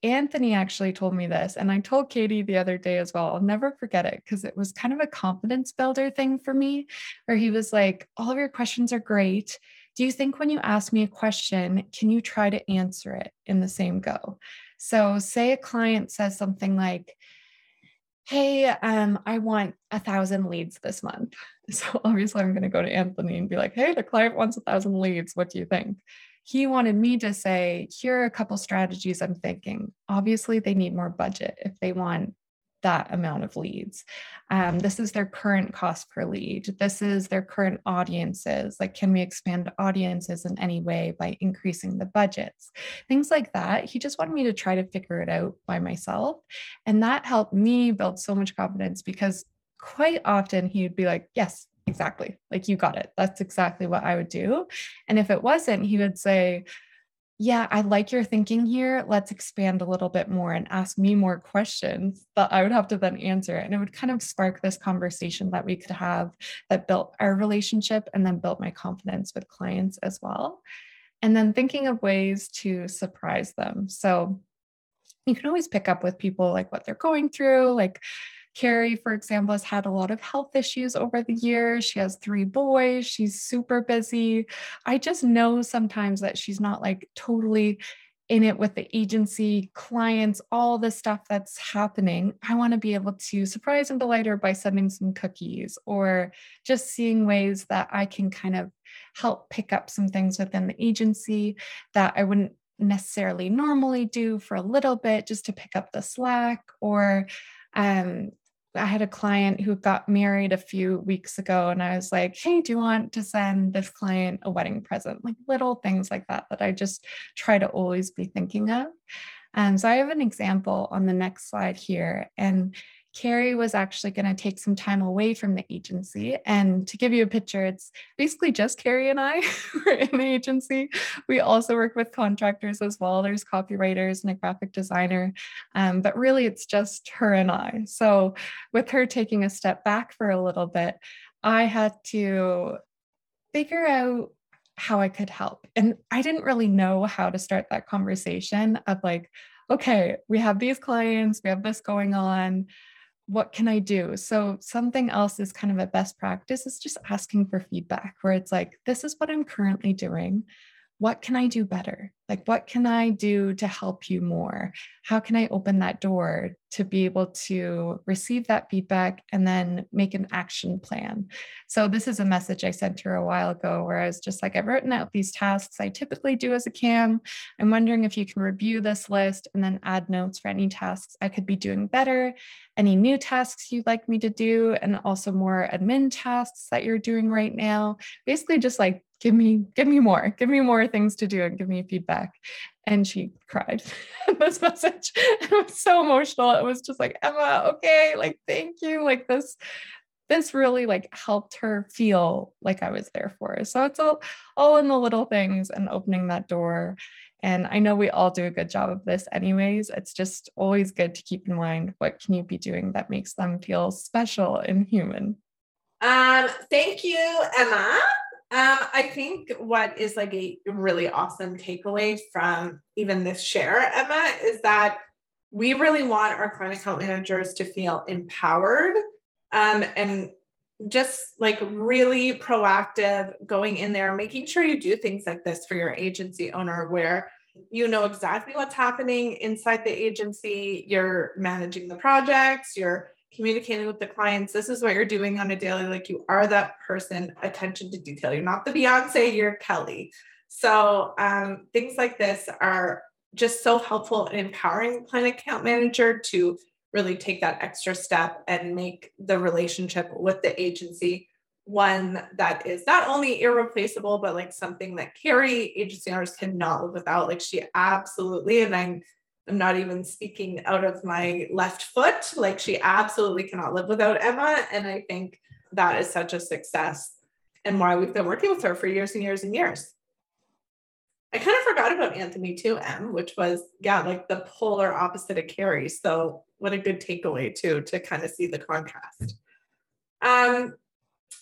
Anthony 0.03 0.53
actually 0.53 0.93
told 0.93 1.15
me 1.15 1.29
this, 1.29 1.57
and 1.57 1.71
I 1.71 1.79
told 1.79 2.11
Katie 2.11 2.43
the 2.43 2.59
other 2.59 2.77
day 2.77 2.99
as 2.99 3.15
well. 3.15 3.27
I'll 3.27 3.41
never 3.41 3.77
forget 3.79 4.05
it 4.05 4.21
because 4.25 4.45
it 4.45 4.57
was 4.57 4.73
kind 4.73 4.93
of 4.93 5.01
a 5.01 5.07
confidence 5.07 5.71
builder 5.71 6.11
thing 6.11 6.41
for 6.41 6.53
me, 6.53 6.89
where 7.27 7.37
he 7.37 7.51
was 7.53 7.73
like, 7.73 8.09
All 8.17 8.31
of 8.31 8.37
your 8.37 8.49
questions 8.49 8.93
are 8.93 8.99
great. 8.99 9.61
Do 9.95 10.05
you 10.05 10.11
think 10.11 10.39
when 10.39 10.51
you 10.51 10.59
ask 10.59 10.93
me 10.93 11.05
a 11.05 11.09
question, 11.09 11.85
can 11.93 12.11
you 12.11 12.21
try 12.21 12.51
to 12.51 12.71
answer 12.71 13.15
it 13.15 13.31
in 13.47 13.61
the 13.61 13.69
same 13.69 14.01
go? 14.01 14.39
So, 14.79 15.21
say 15.21 15.53
a 15.53 15.57
client 15.57 16.11
says 16.11 16.37
something 16.37 16.77
like, 16.77 17.17
Hey, 18.26 18.67
um, 18.67 19.19
I 19.26 19.38
want 19.38 19.75
a 19.91 19.99
thousand 19.99 20.49
leads 20.49 20.79
this 20.83 21.02
month. 21.02 21.35
So, 21.71 22.00
obviously, 22.05 22.43
I'm 22.43 22.52
going 22.52 22.64
to 22.64 22.69
go 22.69 22.83
to 22.83 22.93
Anthony 22.93 23.38
and 23.38 23.49
be 23.49 23.57
like, 23.57 23.73
Hey, 23.73 23.95
the 23.95 24.02
client 24.02 24.35
wants 24.35 24.57
a 24.57 24.61
thousand 24.61 24.99
leads. 24.99 25.37
What 25.37 25.49
do 25.49 25.61
you 25.61 25.64
think? 25.64 25.97
he 26.45 26.67
wanted 26.67 26.97
me 26.97 27.19
to 27.19 27.33
say, 27.33 27.88
here 27.97 28.21
are 28.21 28.25
a 28.25 28.31
couple 28.31 28.57
strategies 28.57 29.23
I'm 29.23 29.35
thinking. 29.35 29.93
Obviously, 30.09 30.59
they 30.59 30.75
need 30.75 30.95
more 30.95 31.09
budget 31.09 31.57
if 31.59 31.79
they 31.81 31.93
want 31.93 32.35
that 32.83 33.12
amount 33.12 33.45
of 33.45 33.57
leads. 33.57 34.05
Um, 34.51 34.79
this 34.79 35.01
is 35.01 35.12
their 35.12 35.27
current 35.27 35.73
cost 35.73 36.11
per 36.11 36.25
lead. 36.25 36.77
This 36.79 37.03
is 37.03 37.29
their 37.29 37.42
current 37.42 37.81
audiences. 37.87 38.77
Like, 38.79 38.95
can 38.95 39.12
we 39.12 39.21
expand 39.21 39.73
audiences 39.79 40.45
in 40.45 40.59
any 40.59 40.81
way 40.81 41.14
by 41.18 41.37
increasing 41.40 41.99
the 41.99 42.07
budgets? 42.07 42.71
Things 43.09 43.31
like 43.31 43.53
that. 43.53 43.87
He 43.87 43.99
just 43.99 44.18
wanted 44.18 44.35
me 44.35 44.45
to 44.45 44.53
try 44.53 44.75
to 44.75 44.85
figure 44.85 45.21
it 45.21 45.29
out 45.29 45.55
by 45.66 45.79
myself. 45.79 46.38
And 46.87 47.03
that 47.03 47.27
helped 47.27 47.53
me 47.53 47.92
build 47.92 48.18
so 48.18 48.35
much 48.35 48.55
confidence 48.57 49.03
because 49.03 49.45
quite 49.81 50.21
often 50.25 50.68
he 50.68 50.83
would 50.83 50.97
be 50.97 51.07
like, 51.07 51.29
Yes, 51.35 51.66
exactly 51.88 52.37
like 52.51 52.68
you 52.68 52.77
got 52.77 52.97
it 52.97 53.12
that's 53.16 53.40
exactly 53.40 53.88
what 53.88 54.05
i 54.05 54.14
would 54.14 54.29
do 54.29 54.66
and 55.09 55.18
if 55.18 55.31
it 55.31 55.42
wasn't 55.42 55.85
he 55.85 55.99
would 55.99 56.16
say 56.16 56.64
yeah 57.42 57.66
i 57.70 57.81
like 57.81 58.12
your 58.12 58.24
thinking 58.24 58.64
here. 58.64 59.05
Let's 59.09 59.31
expand 59.31 59.83
a 59.83 59.87
little 59.87 60.09
bit 60.09 60.28
more 60.28 60.52
and 60.52 60.66
ask 60.70 60.96
me 60.96 61.14
more 61.14 61.38
questions 61.38 62.26
that 62.37 62.52
i 62.52 62.62
would 62.62 62.72
have 62.72 62.88
to 62.88 62.96
then 62.96 63.16
answer 63.16 63.57
and 63.57 63.74
it 63.74 63.78
would 63.78 63.92
kind 63.92 64.11
of 64.11 64.22
spark 64.22 64.61
this 64.61 64.76
conversation 64.76 65.50
that 65.50 65.64
we 65.64 65.76
could 65.76 65.90
have 65.90 66.37
that 66.70 66.87
built 66.87 67.14
our 67.18 67.35
relationship 67.35 68.09
and 68.14 68.24
then 68.24 68.38
built 68.38 68.61
my 68.61 68.70
confidence 68.70 69.33
with 69.35 69.48
clients 69.48 69.98
as 69.98 70.20
well 70.22 70.62
and 71.22 71.37
then 71.37 71.52
thinking 71.52 71.87
of 71.87 72.02
ways 72.02 72.48
to 72.48 72.88
surprise 72.88 73.55
them. 73.55 73.88
So 73.88 74.40
you 75.24 75.37
can 75.37 75.46
always 75.46 75.68
pick 75.68 75.88
up 75.88 76.02
with 76.02 76.18
people 76.18 76.52
like 76.52 76.72
what 76.72 76.85
they're 76.85 76.96
going 76.96 77.28
through 77.28 77.72
like 77.74 78.00
Carrie, 78.55 78.97
for 78.97 79.12
example, 79.12 79.53
has 79.53 79.65
had 79.65 79.87
a 79.87 79.91
lot 79.91 80.11
of 80.11 80.21
health 80.21 80.55
issues 80.55 80.95
over 80.95 81.23
the 81.23 81.35
years. 81.35 81.85
She 81.85 81.99
has 81.99 82.17
three 82.17 82.45
boys. 82.45 83.07
She's 83.07 83.43
super 83.43 83.83
busy. 83.83 84.47
I 84.85 84.99
just 84.99 85.25
know 85.25 85.62
sometimes 85.62 86.21
that 86.21 86.37
she's 86.37 86.61
not 86.61 86.83
like 86.83 87.09
totally 87.17 87.79
in 88.29 88.45
it 88.45 88.59
with 88.59 88.75
the 88.75 88.88
agency, 88.97 89.71
clients, 89.75 90.41
all 90.51 90.79
the 90.79 90.91
stuff 90.91 91.21
that's 91.29 91.59
happening. 91.59 92.33
I 92.49 92.55
want 92.55 92.73
to 92.73 92.79
be 92.79 92.95
able 92.95 93.12
to 93.12 93.45
surprise 93.45 93.91
and 93.91 94.01
delight 94.01 94.27
her 94.27 94.37
by 94.37 94.53
sending 94.53 94.88
some 94.88 95.12
cookies 95.12 95.77
or 95.85 96.33
just 96.65 96.88
seeing 96.88 97.27
ways 97.27 97.67
that 97.67 97.88
I 97.93 98.07
can 98.07 98.31
kind 98.31 98.57
of 98.57 98.71
help 99.17 99.51
pick 99.51 99.73
up 99.73 99.91
some 99.91 100.09
things 100.09 100.38
within 100.38 100.67
the 100.67 100.83
agency 100.83 101.57
that 101.95 102.15
I 102.17 102.25
wouldn't 102.25 102.53
necessarily 102.79 103.49
normally 103.49 104.07
do 104.07 104.38
for 104.38 104.57
a 104.57 104.62
little 104.62 104.97
bit 104.97 105.27
just 105.27 105.47
to 105.47 105.53
pick 105.53 105.77
up 105.77 105.93
the 105.93 106.03
slack 106.03 106.65
or 106.81 107.27
um, 107.75 108.31
I 108.75 108.87
had 108.87 109.03
a 109.03 109.07
client 109.07 109.61
who 109.61 109.77
got 109.77 110.09
married 110.09 110.53
a 110.53 110.57
few 110.57 110.99
weeks 111.01 111.39
ago, 111.39 111.69
and 111.69 111.83
I 111.83 111.97
was 111.97 112.11
like, 112.11 112.37
Hey, 112.37 112.61
do 112.61 112.73
you 112.73 112.79
want 112.79 113.13
to 113.13 113.23
send 113.23 113.73
this 113.73 113.91
client 113.91 114.41
a 114.43 114.51
wedding 114.51 114.83
present? 114.83 115.25
Like 115.25 115.37
little 115.47 115.77
things 115.77 116.11
like 116.11 116.27
that, 116.29 116.47
that 116.51 116.63
I 116.63 116.73
just 116.73 117.05
try 117.37 117.59
to 117.59 117.67
always 117.67 118.11
be 118.11 118.25
thinking 118.25 118.71
of. 118.71 118.87
And 119.55 119.81
so 119.81 119.89
I 119.89 119.97
have 119.97 120.09
an 120.09 120.23
example 120.23 120.89
on 120.91 121.07
the 121.07 121.13
next 121.13 121.51
slide 121.51 121.77
here. 121.77 122.31
And 122.39 122.75
Carrie 123.14 123.55
was 123.55 123.75
actually 123.75 124.11
going 124.11 124.25
to 124.25 124.35
take 124.35 124.59
some 124.59 124.75
time 124.75 125.03
away 125.03 125.35
from 125.35 125.55
the 125.55 125.64
agency. 125.68 126.38
And 126.46 126.87
to 126.88 126.96
give 126.96 127.12
you 127.12 127.25
a 127.25 127.29
picture, 127.29 127.64
it's 127.64 127.90
basically 128.16 128.53
just 128.53 128.79
Carrie 128.79 129.11
and 129.11 129.20
I 129.20 129.42
are 129.87 129.92
in 129.92 130.18
the 130.18 130.25
agency. 130.25 130.88
We 131.29 131.40
also 131.40 131.75
work 131.75 131.94
with 131.94 132.12
contractors 132.12 132.81
as 132.81 132.98
well. 132.98 133.22
There's 133.22 133.44
copywriters 133.44 134.22
and 134.22 134.31
a 134.31 134.35
graphic 134.35 134.72
designer, 134.72 135.35
um, 135.75 136.01
but 136.01 136.16
really 136.16 136.46
it's 136.46 136.64
just 136.64 137.11
her 137.11 137.35
and 137.35 137.51
I. 137.51 137.83
So 137.87 138.35
with 138.72 138.90
her 138.90 139.05
taking 139.05 139.44
a 139.44 139.51
step 139.51 139.85
back 139.85 140.14
for 140.14 140.31
a 140.31 140.42
little 140.42 140.66
bit, 140.66 140.96
I 141.42 141.64
had 141.64 141.92
to 142.05 142.79
figure 143.53 143.87
out 143.87 144.31
how 144.77 145.01
I 145.01 145.09
could 145.09 145.29
help. 145.29 145.66
And 145.77 145.96
I 146.11 146.22
didn't 146.22 146.44
really 146.44 146.68
know 146.68 147.05
how 147.05 147.29
to 147.29 147.38
start 147.38 147.66
that 147.70 147.87
conversation 147.87 148.81
of 148.87 149.01
like, 149.05 149.31
okay, 149.70 150.16
we 150.29 150.38
have 150.38 150.59
these 150.59 150.79
clients, 150.79 151.40
we 151.44 151.51
have 151.51 151.62
this 151.62 151.81
going 151.81 152.14
on 152.14 152.66
what 153.27 153.53
can 153.53 153.69
I 153.69 153.79
do? 153.79 154.17
So, 154.17 154.59
something 154.61 155.11
else 155.11 155.41
is 155.41 155.53
kind 155.53 155.73
of 155.73 155.79
a 155.79 155.87
best 155.87 156.19
practice 156.19 156.67
is 156.67 156.79
just 156.79 156.99
asking 157.09 157.47
for 157.47 157.61
feedback 157.61 158.17
where 158.23 158.33
it's 158.33 158.53
like, 158.53 158.79
this 158.87 159.05
is 159.05 159.15
what 159.19 159.31
I'm 159.31 159.45
currently 159.45 159.93
doing 159.93 160.45
what 161.03 161.21
can 161.21 161.35
I 161.35 161.49
do 161.49 161.65
better? 161.65 162.12
Like, 162.29 162.47
what 162.47 162.69
can 162.69 162.87
I 162.87 163.11
do 163.11 163.55
to 163.55 163.67
help 163.67 164.09
you 164.09 164.21
more? 164.21 164.73
How 165.05 165.19
can 165.19 165.35
I 165.35 165.49
open 165.49 165.81
that 165.81 166.01
door 166.01 166.53
to 166.71 166.85
be 166.85 167.07
able 167.07 167.27
to 167.49 168.01
receive 168.07 168.47
that 168.47 168.71
feedback 168.71 169.25
and 169.33 169.45
then 169.45 169.87
make 169.93 170.15
an 170.15 170.29
action 170.31 170.79
plan? 170.79 171.27
So, 171.67 171.88
this 171.88 172.07
is 172.07 172.21
a 172.21 172.25
message 172.25 172.62
I 172.62 172.71
sent 172.71 173.01
her 173.01 173.17
a 173.17 173.25
while 173.25 173.51
ago 173.51 173.83
where 173.83 173.99
I 173.99 174.07
was 174.07 174.21
just 174.21 174.45
like, 174.45 174.55
I've 174.55 174.69
written 174.69 174.93
out 174.93 175.11
these 175.12 175.33
tasks 175.33 175.81
I 175.81 175.88
typically 175.88 176.37
do 176.37 176.55
as 176.55 176.69
a 176.69 176.71
CAM. 176.71 177.21
I'm 177.61 177.71
wondering 177.71 178.05
if 178.05 178.17
you 178.17 178.25
can 178.25 178.41
review 178.41 178.81
this 178.81 179.11
list 179.11 179.49
and 179.55 179.65
then 179.65 179.81
add 179.83 180.09
notes 180.09 180.38
for 180.38 180.49
any 180.49 180.69
tasks 180.69 181.17
I 181.21 181.31
could 181.31 181.47
be 181.47 181.57
doing 181.57 181.88
better, 181.88 182.33
any 182.77 182.95
new 182.95 183.19
tasks 183.19 183.73
you'd 183.73 183.87
like 183.87 184.09
me 184.09 184.21
to 184.21 184.31
do, 184.31 184.77
and 184.81 185.01
also 185.05 185.33
more 185.33 185.69
admin 185.73 186.11
tasks 186.12 186.69
that 186.71 186.85
you're 186.85 186.99
doing 186.99 187.29
right 187.29 187.55
now. 187.55 187.97
Basically, 188.25 188.61
just 188.61 188.79
like 188.79 189.03
give 189.23 189.35
me 189.35 189.65
give 189.77 189.87
me 189.87 190.01
more 190.01 190.35
give 190.37 190.49
me 190.49 190.61
more 190.61 190.87
things 190.87 191.17
to 191.17 191.27
do 191.29 191.45
and 191.45 191.57
give 191.57 191.69
me 191.69 191.85
feedback 191.85 192.35
and 192.87 193.07
she 193.07 193.31
cried 193.49 193.83
this 194.41 194.61
message 194.61 195.13
it 195.17 195.51
was 195.51 195.81
so 195.81 196.05
emotional 196.05 196.51
it 196.51 196.65
was 196.65 196.83
just 196.83 196.99
like 196.99 197.17
emma 197.23 197.73
okay 197.73 198.15
like 198.17 198.39
thank 198.49 198.83
you 198.83 199.03
like 199.05 199.29
this 199.29 199.57
this 200.29 200.55
really 200.55 200.87
like 200.87 201.09
helped 201.13 201.59
her 201.59 201.87
feel 201.93 202.53
like 202.61 202.83
i 202.83 202.91
was 202.91 203.09
there 203.15 203.33
for 203.39 203.55
her 203.57 203.65
so 203.65 203.85
it's 203.85 204.01
all 204.01 204.21
all 204.57 204.77
in 204.79 204.89
the 204.89 204.99
little 204.99 205.25
things 205.25 205.71
and 205.71 205.89
opening 205.89 206.27
that 206.29 206.49
door 206.49 206.97
And 207.45 207.67
I 207.67 207.81
know 207.81 207.97
we 207.97 208.09
all 208.09 208.31
do 208.31 208.45
a 208.45 208.53
good 208.53 208.71
job 208.71 208.89
of 208.89 209.05
this 209.05 209.27
anyways. 209.33 209.91
It's 209.91 210.13
just 210.13 210.49
always 210.55 210.93
good 210.93 211.17
to 211.17 211.25
keep 211.25 211.49
in 211.49 211.57
mind 211.57 211.95
what 211.99 212.21
can 212.23 212.35
you 212.35 212.45
be 212.45 212.57
doing 212.57 212.93
that 212.93 213.11
makes 213.11 213.35
them 213.35 213.59
feel 213.59 213.91
special 213.91 214.59
and 214.59 214.87
human. 214.87 215.37
Um, 216.01 216.49
thank 216.71 217.03
you, 217.03 217.45
Emma. 217.59 218.01
Um, 218.53 218.79
I 218.93 219.11
think 219.15 219.51
what 219.59 219.97
is 219.97 220.15
like 220.15 220.35
a 220.35 220.59
really 220.67 221.09
awesome 221.09 221.57
takeaway 221.57 222.21
from 222.31 222.83
even 222.97 223.25
this 223.25 223.43
share, 223.43 223.79
Emma, 223.79 224.31
is 224.43 224.61
that 224.61 224.99
we 225.51 225.73
really 225.73 226.03
want 226.03 226.38
our 226.38 226.55
client 226.55 226.79
account 226.79 227.01
managers 227.01 227.55
to 227.55 227.65
feel 227.65 228.05
empowered 228.09 228.95
um, 229.53 229.87
and 229.97 230.33
just 230.88 231.21
like 231.38 231.61
really 231.62 232.35
proactive 232.35 233.33
going 233.47 233.79
in 233.79 233.95
there, 233.95 234.15
making 234.15 234.45
sure 234.45 234.62
you 234.62 234.79
do 234.79 234.97
things 234.97 235.23
like 235.27 235.45
this 235.45 235.65
for 235.65 235.75
your 235.75 235.95
agency 235.95 236.53
owner 236.53 236.91
where 236.91 237.31
you 237.71 237.88
know 237.88 238.05
exactly 238.05 238.55
what's 238.55 238.75
happening 238.75 239.33
inside 239.35 239.83
the 239.83 239.91
agency, 239.91 240.85
you're 240.88 241.33
managing 241.38 241.88
the 241.88 241.97
projects, 241.97 242.77
you're 242.77 243.12
communicating 243.35 243.87
with 243.87 243.99
the 243.99 244.07
clients. 244.07 244.53
This 244.53 244.68
is 244.68 244.83
what 244.83 244.95
you're 244.95 245.05
doing 245.05 245.38
on 245.38 245.51
a 245.51 245.57
daily. 245.57 245.85
Like 245.85 246.09
you 246.09 246.25
are 246.29 246.47
that 246.47 246.75
person, 246.87 247.35
attention 247.42 247.90
to 247.90 247.99
detail. 247.99 248.33
You're 248.33 248.42
not 248.42 248.64
the 248.64 248.73
Beyonce, 248.73 249.35
you're 249.35 249.57
Kelly. 249.57 250.12
So 250.49 251.14
um, 251.18 251.66
things 251.73 251.95
like 251.97 252.18
this 252.18 252.49
are 252.61 253.03
just 253.35 253.62
so 253.62 253.79
helpful 253.79 254.27
in 254.27 254.47
empowering 254.47 255.07
client 255.07 255.38
account 255.38 255.64
manager 255.64 256.18
to 256.18 256.59
really 256.92 257.16
take 257.16 257.40
that 257.40 257.62
extra 257.62 257.95
step 257.95 258.45
and 258.47 258.77
make 258.77 259.12
the 259.18 259.38
relationship 259.38 260.11
with 260.14 260.42
the 260.42 260.61
agency 260.61 261.29
one 261.64 262.23
that 262.37 262.66
is 262.66 262.85
not 262.87 263.09
only 263.09 263.40
irreplaceable, 263.40 264.18
but 264.18 264.35
like 264.35 264.53
something 264.53 264.97
that 264.97 265.14
Carrie 265.14 265.73
agency 265.77 266.11
owners 266.11 266.37
cannot 266.37 266.85
live 266.85 266.92
without. 266.92 267.29
Like 267.29 267.40
she 267.40 267.62
absolutely, 267.75 268.62
and 268.62 268.75
I'm 268.75 269.03
I'm 269.48 269.59
not 269.59 269.76
even 269.76 270.05
speaking 270.05 270.64
out 270.64 270.85
of 270.85 271.05
my 271.05 271.48
left 271.52 271.85
foot. 271.85 272.33
Like 272.37 272.59
she 272.59 272.81
absolutely 272.81 273.44
cannot 273.44 273.74
live 273.74 273.88
without 273.88 274.22
Emma. 274.22 274.64
And 274.72 274.87
I 274.87 275.05
think 275.09 275.40
that 275.72 276.00
is 276.00 276.09
such 276.09 276.33
a 276.33 276.40
success 276.40 277.14
and 277.64 277.81
why 277.81 277.96
we've 277.96 278.14
been 278.14 278.26
working 278.26 278.50
with 278.50 278.62
her 278.62 278.74
for 278.74 278.87
years 278.87 279.14
and 279.14 279.22
years 279.22 279.42
and 279.42 279.55
years. 279.55 279.92
I 281.33 281.38
kind 281.38 281.57
of 281.57 281.64
forgot 281.64 281.92
about 281.92 282.16
Anthony 282.16 282.55
too, 282.55 282.76
Em, 282.76 283.12
which 283.12 283.35
was, 283.38 283.62
yeah, 283.81 284.02
like 284.02 284.28
the 284.28 284.44
polar 284.46 284.92
opposite 284.92 285.38
of 285.38 285.46
Carrie. 285.46 285.88
So 285.88 286.42
what 286.59 286.74
a 286.74 286.78
good 286.78 287.00
takeaway 287.00 287.55
too, 287.55 287.81
to 287.83 288.00
kind 288.00 288.22
of 288.22 288.31
see 288.31 288.46
the 288.46 288.59
contrast. 288.59 289.37
Um, 290.20 290.74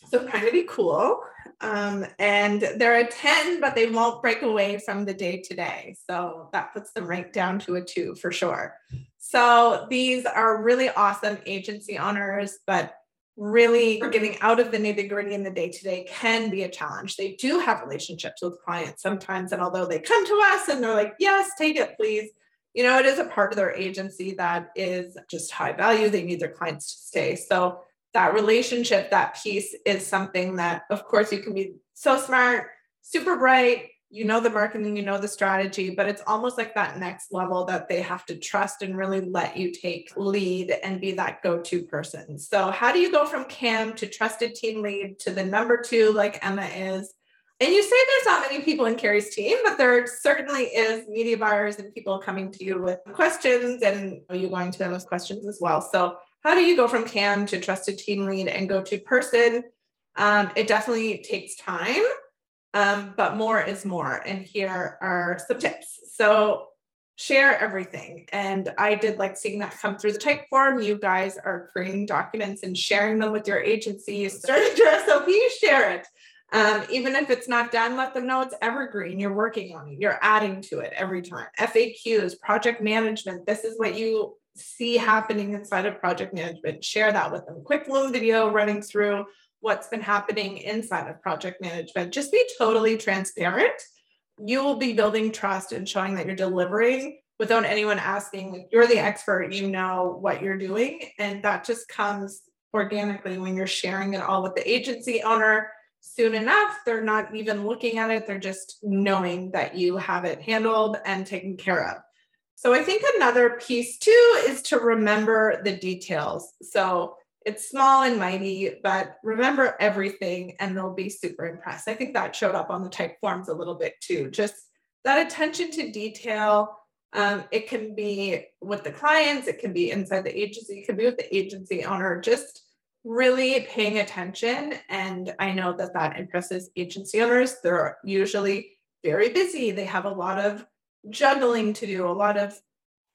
so 0.08 0.26
kind 0.26 0.46
of 0.46 0.52
be 0.52 0.66
cool. 0.68 1.22
Um, 1.60 2.06
and 2.18 2.62
there 2.76 2.98
are 2.98 3.04
10, 3.04 3.60
but 3.60 3.74
they 3.74 3.90
won't 3.90 4.22
break 4.22 4.42
away 4.42 4.78
from 4.78 5.04
the 5.04 5.14
day 5.14 5.42
to 5.42 5.54
day. 5.54 5.96
So 6.08 6.48
that 6.52 6.72
puts 6.72 6.92
them 6.92 7.06
right 7.06 7.30
down 7.32 7.58
to 7.60 7.76
a 7.76 7.84
two 7.84 8.14
for 8.14 8.32
sure. 8.32 8.74
So 9.18 9.86
these 9.90 10.24
are 10.24 10.62
really 10.62 10.88
awesome 10.88 11.38
agency 11.46 11.98
owners, 11.98 12.58
but 12.66 12.94
really 13.36 14.02
getting 14.10 14.38
out 14.40 14.60
of 14.60 14.70
the 14.70 14.78
nitty 14.78 15.08
gritty 15.08 15.34
in 15.34 15.42
the 15.42 15.50
day 15.50 15.68
to 15.68 15.82
day 15.82 16.06
can 16.08 16.50
be 16.50 16.62
a 16.62 16.68
challenge. 16.68 17.16
They 17.16 17.32
do 17.32 17.58
have 17.58 17.82
relationships 17.82 18.42
with 18.42 18.60
clients 18.62 19.02
sometimes. 19.02 19.52
And 19.52 19.62
although 19.62 19.86
they 19.86 19.98
come 19.98 20.26
to 20.26 20.40
us 20.52 20.68
and 20.68 20.82
they're 20.82 20.94
like, 20.94 21.14
yes, 21.18 21.50
take 21.56 21.76
it, 21.76 21.96
please, 21.96 22.30
you 22.74 22.82
know, 22.82 22.98
it 22.98 23.06
is 23.06 23.18
a 23.18 23.24
part 23.24 23.52
of 23.52 23.56
their 23.56 23.74
agency 23.74 24.34
that 24.34 24.70
is 24.76 25.16
just 25.30 25.52
high 25.52 25.72
value. 25.72 26.08
They 26.08 26.22
need 26.22 26.40
their 26.40 26.52
clients 26.52 26.92
to 26.92 27.06
stay. 27.06 27.36
So 27.36 27.80
that 28.14 28.34
relationship, 28.34 29.10
that 29.10 29.40
piece 29.42 29.74
is 29.86 30.06
something 30.06 30.56
that, 30.56 30.82
of 30.90 31.04
course, 31.04 31.32
you 31.32 31.38
can 31.38 31.54
be 31.54 31.76
so 31.94 32.18
smart, 32.18 32.68
super 33.02 33.36
bright, 33.36 33.90
you 34.12 34.24
know 34.24 34.40
the 34.40 34.50
marketing, 34.50 34.96
you 34.96 35.04
know 35.04 35.18
the 35.18 35.28
strategy, 35.28 35.90
but 35.90 36.08
it's 36.08 36.22
almost 36.26 36.58
like 36.58 36.74
that 36.74 36.98
next 36.98 37.32
level 37.32 37.64
that 37.66 37.88
they 37.88 38.02
have 38.02 38.26
to 38.26 38.36
trust 38.36 38.82
and 38.82 38.96
really 38.96 39.20
let 39.20 39.56
you 39.56 39.70
take 39.70 40.12
lead 40.16 40.72
and 40.82 41.00
be 41.00 41.12
that 41.12 41.42
go 41.42 41.60
to 41.60 41.82
person. 41.84 42.36
So, 42.36 42.72
how 42.72 42.92
do 42.92 42.98
you 42.98 43.12
go 43.12 43.24
from 43.24 43.44
CAM 43.44 43.94
to 43.94 44.08
trusted 44.08 44.56
team 44.56 44.82
lead 44.82 45.20
to 45.20 45.30
the 45.30 45.44
number 45.44 45.80
two, 45.80 46.12
like 46.12 46.44
Emma 46.44 46.64
is? 46.64 47.14
And 47.60 47.72
you 47.72 47.82
say 47.82 47.90
there's 47.90 48.26
not 48.26 48.50
many 48.50 48.64
people 48.64 48.86
in 48.86 48.96
Carrie's 48.96 49.34
team, 49.34 49.58
but 49.64 49.78
there 49.78 50.06
certainly 50.06 50.64
is 50.64 51.06
media 51.08 51.36
buyers 51.36 51.76
and 51.76 51.94
people 51.94 52.18
coming 52.18 52.50
to 52.52 52.64
you 52.64 52.82
with 52.82 52.98
questions, 53.12 53.82
and 53.82 54.22
are 54.28 54.36
you 54.36 54.48
going 54.48 54.72
to 54.72 54.88
with 54.88 55.06
questions 55.06 55.46
as 55.46 55.58
well. 55.60 55.80
So, 55.80 56.16
how 56.42 56.54
do 56.54 56.62
you 56.62 56.76
go 56.76 56.88
from 56.88 57.04
CAM 57.04 57.46
to 57.46 57.60
trusted 57.60 57.98
team 57.98 58.26
lead 58.26 58.48
and 58.48 58.68
go 58.68 58.82
to 58.82 58.98
person? 58.98 59.64
Um, 60.16 60.50
it 60.56 60.66
definitely 60.66 61.18
takes 61.18 61.56
time, 61.56 62.02
um, 62.74 63.14
but 63.16 63.36
more 63.36 63.60
is 63.60 63.84
more. 63.84 64.14
And 64.26 64.42
here 64.42 64.98
are 65.00 65.38
some 65.46 65.58
tips. 65.58 66.00
So 66.14 66.68
share 67.16 67.58
everything. 67.58 68.26
And 68.32 68.72
I 68.78 68.94
did 68.94 69.18
like 69.18 69.36
seeing 69.36 69.58
that 69.58 69.78
come 69.78 69.98
through 69.98 70.12
the 70.12 70.18
type 70.18 70.46
form. 70.48 70.80
You 70.80 70.96
guys 70.98 71.36
are 71.36 71.68
creating 71.72 72.06
documents 72.06 72.62
and 72.62 72.76
sharing 72.76 73.18
them 73.18 73.32
with 73.32 73.46
your 73.46 73.60
agency. 73.60 74.28
Starting 74.30 74.76
your 74.76 74.98
SOP, 75.06 75.28
share 75.60 75.90
it. 75.92 76.06
Um, 76.52 76.82
even 76.90 77.14
if 77.14 77.30
it's 77.30 77.46
not 77.46 77.70
done, 77.70 77.96
let 77.96 78.14
them 78.14 78.26
know 78.26 78.40
it's 78.40 78.54
evergreen. 78.60 79.20
You're 79.20 79.34
working 79.34 79.76
on 79.76 79.88
it. 79.88 80.00
You're 80.00 80.18
adding 80.20 80.62
to 80.62 80.80
it 80.80 80.92
every 80.96 81.22
time. 81.22 81.46
FAQs, 81.58 82.40
project 82.40 82.80
management. 82.80 83.46
This 83.46 83.64
is 83.64 83.78
what 83.78 83.96
you 83.96 84.36
see 84.60 84.96
happening 84.96 85.54
inside 85.54 85.86
of 85.86 85.98
project 85.98 86.34
management, 86.34 86.84
share 86.84 87.12
that 87.12 87.32
with 87.32 87.46
them. 87.46 87.62
Quick 87.64 87.88
little 87.88 88.10
video 88.10 88.50
running 88.50 88.82
through 88.82 89.24
what's 89.60 89.88
been 89.88 90.00
happening 90.00 90.58
inside 90.58 91.08
of 91.08 91.20
project 91.22 91.60
management. 91.60 92.12
Just 92.12 92.32
be 92.32 92.44
totally 92.58 92.96
transparent. 92.96 93.80
You 94.44 94.64
will 94.64 94.76
be 94.76 94.92
building 94.92 95.32
trust 95.32 95.72
and 95.72 95.88
showing 95.88 96.14
that 96.14 96.26
you're 96.26 96.34
delivering 96.36 97.18
without 97.38 97.64
anyone 97.64 97.98
asking. 97.98 98.68
You're 98.72 98.86
the 98.86 98.98
expert, 98.98 99.52
you 99.52 99.68
know 99.68 100.18
what 100.20 100.42
you're 100.42 100.58
doing. 100.58 101.00
And 101.18 101.42
that 101.42 101.64
just 101.64 101.88
comes 101.88 102.42
organically 102.72 103.38
when 103.38 103.56
you're 103.56 103.66
sharing 103.66 104.14
it 104.14 104.22
all 104.22 104.42
with 104.42 104.54
the 104.54 104.70
agency 104.70 105.22
owner. 105.22 105.70
Soon 106.00 106.34
enough, 106.34 106.78
they're 106.86 107.04
not 107.04 107.34
even 107.34 107.66
looking 107.66 107.98
at 107.98 108.10
it, 108.10 108.26
they're 108.26 108.38
just 108.38 108.78
knowing 108.82 109.50
that 109.50 109.74
you 109.74 109.98
have 109.98 110.24
it 110.24 110.40
handled 110.40 110.96
and 111.04 111.26
taken 111.26 111.58
care 111.58 111.90
of. 111.90 112.02
So 112.60 112.74
I 112.74 112.82
think 112.82 113.02
another 113.16 113.58
piece 113.66 113.96
too 113.96 114.42
is 114.46 114.60
to 114.64 114.78
remember 114.78 115.62
the 115.64 115.78
details. 115.78 116.52
So 116.60 117.16
it's 117.46 117.70
small 117.70 118.02
and 118.02 118.18
mighty, 118.18 118.74
but 118.82 119.16
remember 119.22 119.76
everything 119.80 120.56
and 120.60 120.76
they'll 120.76 120.92
be 120.92 121.08
super 121.08 121.46
impressed. 121.46 121.88
I 121.88 121.94
think 121.94 122.12
that 122.12 122.36
showed 122.36 122.54
up 122.54 122.68
on 122.68 122.84
the 122.84 122.90
type 122.90 123.16
forms 123.18 123.48
a 123.48 123.54
little 123.54 123.76
bit 123.76 123.94
too. 124.02 124.30
Just 124.30 124.56
that 125.04 125.26
attention 125.26 125.70
to 125.70 125.90
detail. 125.90 126.76
Um, 127.14 127.44
it 127.50 127.66
can 127.66 127.94
be 127.94 128.44
with 128.60 128.84
the 128.84 128.92
clients, 128.92 129.48
it 129.48 129.58
can 129.58 129.72
be 129.72 129.90
inside 129.90 130.24
the 130.24 130.38
agency, 130.38 130.80
it 130.80 130.86
can 130.86 130.96
be 130.96 131.06
with 131.06 131.16
the 131.16 131.34
agency 131.34 131.86
owner, 131.86 132.20
just 132.20 132.62
really 133.04 133.66
paying 133.70 134.00
attention. 134.00 134.74
And 134.90 135.34
I 135.38 135.52
know 135.52 135.74
that 135.78 135.94
that 135.94 136.18
impresses 136.18 136.68
agency 136.76 137.22
owners. 137.22 137.56
They're 137.62 137.96
usually 138.04 138.72
very 139.02 139.30
busy, 139.30 139.70
they 139.70 139.86
have 139.86 140.04
a 140.04 140.10
lot 140.10 140.38
of 140.38 140.66
juggling 141.08 141.72
to 141.74 141.86
do, 141.86 142.06
a 142.06 142.12
lot 142.12 142.36
of 142.36 142.58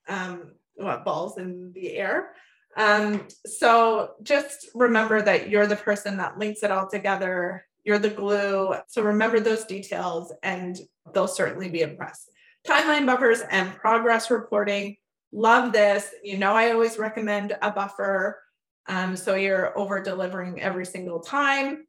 um, 0.07 0.53
what 0.75 1.05
balls 1.05 1.37
in 1.37 1.71
the 1.73 1.95
air. 1.95 2.31
Um, 2.77 3.27
so 3.45 4.11
just 4.23 4.69
remember 4.73 5.21
that 5.21 5.49
you're 5.49 5.67
the 5.67 5.75
person 5.75 6.17
that 6.17 6.37
links 6.37 6.63
it 6.63 6.71
all 6.71 6.89
together. 6.89 7.65
You're 7.83 7.99
the 7.99 8.09
glue. 8.09 8.75
So 8.87 9.01
remember 9.01 9.39
those 9.39 9.65
details 9.65 10.33
and 10.43 10.77
they'll 11.13 11.27
certainly 11.27 11.69
be 11.69 11.81
impressed. 11.81 12.29
Timeline 12.67 13.05
buffers 13.05 13.41
and 13.49 13.73
progress 13.75 14.31
reporting. 14.31 14.97
Love 15.31 15.71
this. 15.71 16.09
You 16.23 16.37
know, 16.37 16.53
I 16.53 16.71
always 16.71 16.97
recommend 16.97 17.55
a 17.61 17.71
buffer. 17.71 18.41
Um, 18.87 19.15
so 19.15 19.35
you're 19.35 19.77
over 19.77 20.01
delivering 20.01 20.61
every 20.61 20.85
single 20.85 21.19
time 21.19 21.85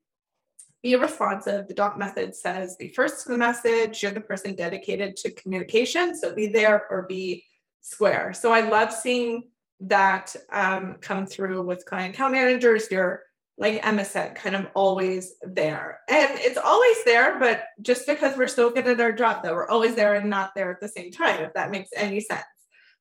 be 0.82 0.96
responsive. 0.96 1.68
The 1.68 1.74
DOT 1.74 1.98
method 1.98 2.34
says 2.34 2.76
be 2.76 2.88
first 2.88 3.24
to 3.24 3.32
the 3.32 3.38
message. 3.38 4.02
You're 4.02 4.12
the 4.12 4.20
person 4.20 4.54
dedicated 4.54 5.16
to 5.16 5.30
communication. 5.32 6.16
So 6.16 6.34
be 6.34 6.46
there 6.46 6.86
or 6.90 7.02
be 7.02 7.44
square. 7.80 8.32
So 8.32 8.52
I 8.52 8.60
love 8.60 8.92
seeing 8.92 9.44
that 9.80 10.34
um, 10.50 10.96
come 11.00 11.26
through 11.26 11.62
with 11.62 11.84
client 11.84 12.14
account 12.14 12.32
managers. 12.32 12.90
You're 12.90 13.22
like 13.58 13.86
Emma 13.86 14.04
said, 14.04 14.34
kind 14.34 14.54
of 14.54 14.66
always 14.74 15.34
there. 15.42 16.00
And 16.08 16.38
it's 16.40 16.58
always 16.58 16.96
there, 17.04 17.38
but 17.38 17.64
just 17.80 18.06
because 18.06 18.36
we're 18.36 18.48
so 18.48 18.70
good 18.70 18.86
at 18.86 19.00
our 19.00 19.12
job, 19.12 19.42
though, 19.42 19.54
we're 19.54 19.68
always 19.68 19.94
there 19.94 20.14
and 20.14 20.28
not 20.28 20.54
there 20.54 20.70
at 20.70 20.80
the 20.80 20.88
same 20.88 21.10
time, 21.10 21.42
if 21.42 21.54
that 21.54 21.70
makes 21.70 21.88
any 21.96 22.20
sense. 22.20 22.44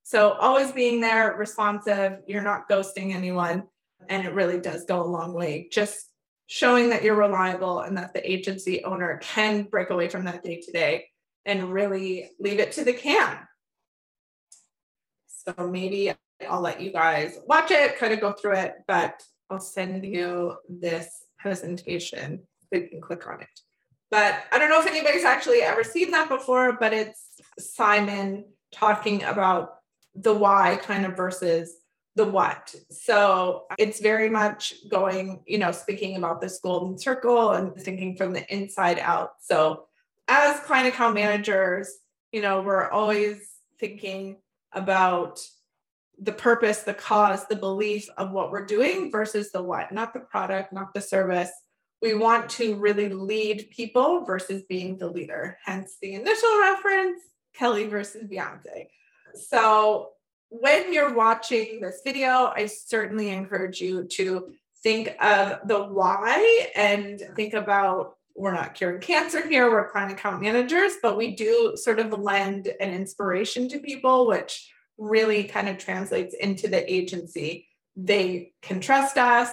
So 0.03 0.31
always 0.31 0.71
being 0.71 1.01
there, 1.01 1.35
responsive, 1.37 2.19
you're 2.27 2.41
not 2.41 2.69
ghosting 2.69 3.13
anyone. 3.13 3.63
And 4.07 4.25
it 4.25 4.33
really 4.33 4.59
does 4.59 4.85
go 4.85 5.01
a 5.01 5.03
long 5.03 5.33
way. 5.33 5.67
Just 5.71 6.05
showing 6.47 6.89
that 6.89 7.03
you're 7.03 7.15
reliable 7.15 7.79
and 7.79 7.97
that 7.97 8.13
the 8.13 8.29
agency 8.29 8.83
owner 8.83 9.19
can 9.21 9.63
break 9.63 9.89
away 9.89 10.09
from 10.09 10.25
that 10.25 10.43
day 10.43 10.61
to 10.61 10.71
day 10.71 11.05
and 11.45 11.71
really 11.71 12.31
leave 12.39 12.59
it 12.59 12.71
to 12.73 12.83
the 12.83 12.93
CAM. 12.93 13.37
So 15.27 15.53
maybe 15.67 16.13
I'll 16.47 16.61
let 16.61 16.81
you 16.81 16.91
guys 16.91 17.39
watch 17.47 17.71
it, 17.71 17.97
kind 17.97 18.13
of 18.13 18.19
go 18.19 18.31
through 18.31 18.55
it, 18.55 18.75
but 18.87 19.23
I'll 19.49 19.59
send 19.59 20.05
you 20.05 20.55
this 20.67 21.23
presentation 21.39 22.41
so 22.61 22.79
you 22.79 22.87
can 22.89 23.01
click 23.01 23.27
on 23.27 23.41
it. 23.41 23.47
But 24.11 24.43
I 24.51 24.57
don't 24.57 24.69
know 24.69 24.81
if 24.81 24.87
anybody's 24.87 25.25
actually 25.25 25.61
ever 25.61 25.83
seen 25.83 26.11
that 26.11 26.29
before, 26.29 26.73
but 26.73 26.93
it's 26.93 27.41
Simon 27.59 28.45
talking 28.71 29.23
about 29.23 29.75
the 30.15 30.33
why 30.33 30.79
kind 30.81 31.05
of 31.05 31.15
versus 31.15 31.75
the 32.15 32.25
what. 32.25 32.73
So 32.89 33.65
it's 33.77 33.99
very 33.99 34.29
much 34.29 34.73
going, 34.89 35.43
you 35.45 35.57
know, 35.57 35.71
speaking 35.71 36.15
about 36.15 36.41
this 36.41 36.59
golden 36.59 36.97
circle 36.97 37.51
and 37.51 37.75
thinking 37.75 38.15
from 38.15 38.33
the 38.33 38.53
inside 38.53 38.99
out. 38.99 39.33
So 39.41 39.87
as 40.27 40.59
client 40.61 40.87
account 40.87 41.15
managers, 41.15 41.93
you 42.31 42.41
know, 42.41 42.61
we're 42.61 42.89
always 42.89 43.49
thinking 43.79 44.37
about 44.71 45.39
the 46.17 46.31
purpose, 46.31 46.83
the 46.83 46.93
cause, 46.93 47.45
the 47.47 47.55
belief 47.55 48.07
of 48.17 48.31
what 48.31 48.51
we're 48.51 48.65
doing 48.65 49.11
versus 49.11 49.51
the 49.51 49.61
what, 49.61 49.91
not 49.91 50.13
the 50.13 50.21
product, 50.21 50.71
not 50.71 50.93
the 50.93 51.01
service. 51.01 51.51
We 52.01 52.13
want 52.13 52.49
to 52.51 52.75
really 52.75 53.09
lead 53.09 53.69
people 53.71 54.23
versus 54.23 54.63
being 54.69 54.97
the 54.97 55.09
leader, 55.09 55.57
hence 55.65 55.97
the 56.01 56.13
initial 56.13 56.59
reference 56.59 57.21
Kelly 57.53 57.87
versus 57.87 58.23
Beyonce. 58.29 58.87
So 59.49 60.11
when 60.59 60.93
you're 60.93 61.13
watching 61.13 61.79
this 61.81 62.01
video, 62.03 62.51
I 62.55 62.67
certainly 62.67 63.29
encourage 63.29 63.81
you 63.81 64.05
to 64.05 64.49
think 64.83 65.15
of 65.19 65.67
the 65.67 65.83
why 65.83 66.67
and 66.75 67.21
think 67.35 67.53
about 67.53 68.15
we're 68.35 68.53
not 68.53 68.73
curing 68.73 68.99
cancer 68.99 69.47
here, 69.47 69.71
we're 69.71 69.89
client 69.89 70.11
account 70.11 70.41
managers, 70.41 70.93
but 71.01 71.17
we 71.17 71.35
do 71.35 71.73
sort 71.75 71.99
of 71.99 72.11
lend 72.19 72.67
an 72.79 72.93
inspiration 72.93 73.69
to 73.69 73.79
people, 73.79 74.27
which 74.27 74.69
really 74.97 75.45
kind 75.45 75.69
of 75.69 75.77
translates 75.77 76.35
into 76.35 76.67
the 76.67 76.93
agency. 76.93 77.67
They 77.95 78.51
can 78.61 78.81
trust 78.81 79.17
us. 79.17 79.49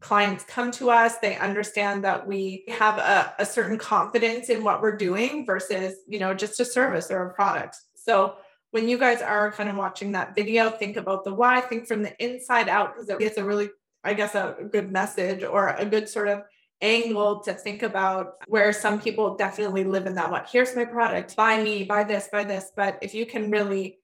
Clients 0.00 0.44
come 0.44 0.70
to 0.72 0.90
us, 0.90 1.16
they 1.18 1.36
understand 1.36 2.04
that 2.04 2.26
we 2.26 2.64
have 2.68 2.98
a, 2.98 3.34
a 3.38 3.46
certain 3.46 3.78
confidence 3.78 4.50
in 4.50 4.62
what 4.62 4.82
we're 4.82 4.96
doing 4.96 5.46
versus, 5.46 5.94
you 6.06 6.18
know, 6.18 6.34
just 6.34 6.60
a 6.60 6.66
service 6.66 7.10
or 7.10 7.22
a 7.22 7.32
product. 7.32 7.76
So 7.94 8.34
when 8.76 8.90
you 8.90 8.98
guys 8.98 9.22
are 9.22 9.50
kind 9.52 9.70
of 9.70 9.76
watching 9.76 10.12
that 10.12 10.34
video, 10.34 10.68
think 10.68 10.98
about 10.98 11.24
the 11.24 11.32
why, 11.32 11.62
think 11.62 11.88
from 11.88 12.02
the 12.02 12.12
inside 12.22 12.68
out, 12.68 12.92
because 12.92 13.08
it 13.08 13.18
gets 13.18 13.38
a 13.38 13.42
really, 13.42 13.70
I 14.04 14.12
guess, 14.12 14.34
a 14.34 14.54
good 14.70 14.92
message 14.92 15.42
or 15.42 15.68
a 15.68 15.86
good 15.86 16.10
sort 16.10 16.28
of 16.28 16.42
angle 16.82 17.40
to 17.40 17.54
think 17.54 17.82
about 17.82 18.34
where 18.48 18.74
some 18.74 19.00
people 19.00 19.34
definitely 19.34 19.82
live 19.82 20.04
in 20.04 20.14
that 20.16 20.30
what 20.30 20.46
here's 20.52 20.76
my 20.76 20.84
product 20.84 21.34
buy 21.34 21.62
me 21.62 21.84
buy 21.84 22.04
this 22.04 22.28
buy 22.30 22.44
this. 22.44 22.70
But 22.76 22.98
if 23.00 23.14
you 23.14 23.24
can 23.24 23.50
really 23.50 23.98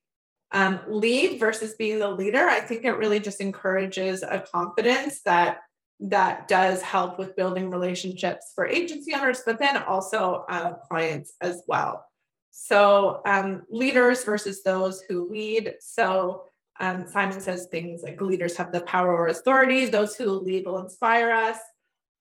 um, 0.52 0.80
lead 0.88 1.38
versus 1.38 1.74
being 1.74 1.98
the 1.98 2.08
leader 2.08 2.46
i 2.48 2.60
think 2.60 2.84
it 2.84 2.92
really 2.92 3.20
just 3.20 3.42
encourages 3.42 4.22
a 4.22 4.40
confidence 4.40 5.20
that 5.22 5.58
that 6.00 6.48
does 6.48 6.80
help 6.80 7.18
with 7.18 7.36
building 7.36 7.70
relationships 7.70 8.52
for 8.54 8.66
agency 8.66 9.14
owners 9.14 9.42
but 9.44 9.58
then 9.58 9.76
also 9.82 10.44
uh, 10.48 10.72
clients 10.88 11.34
as 11.42 11.62
well 11.66 12.06
so, 12.54 13.22
um, 13.24 13.62
leaders 13.70 14.24
versus 14.24 14.62
those 14.62 15.00
who 15.08 15.26
lead. 15.30 15.74
So, 15.80 16.44
um, 16.78 17.06
Simon 17.08 17.40
says 17.40 17.66
things 17.70 18.02
like 18.02 18.20
leaders 18.20 18.58
have 18.58 18.72
the 18.72 18.82
power 18.82 19.10
or 19.10 19.28
authority, 19.28 19.86
those 19.86 20.16
who 20.16 20.26
lead 20.26 20.66
will 20.66 20.78
inspire 20.78 21.30
us. 21.30 21.56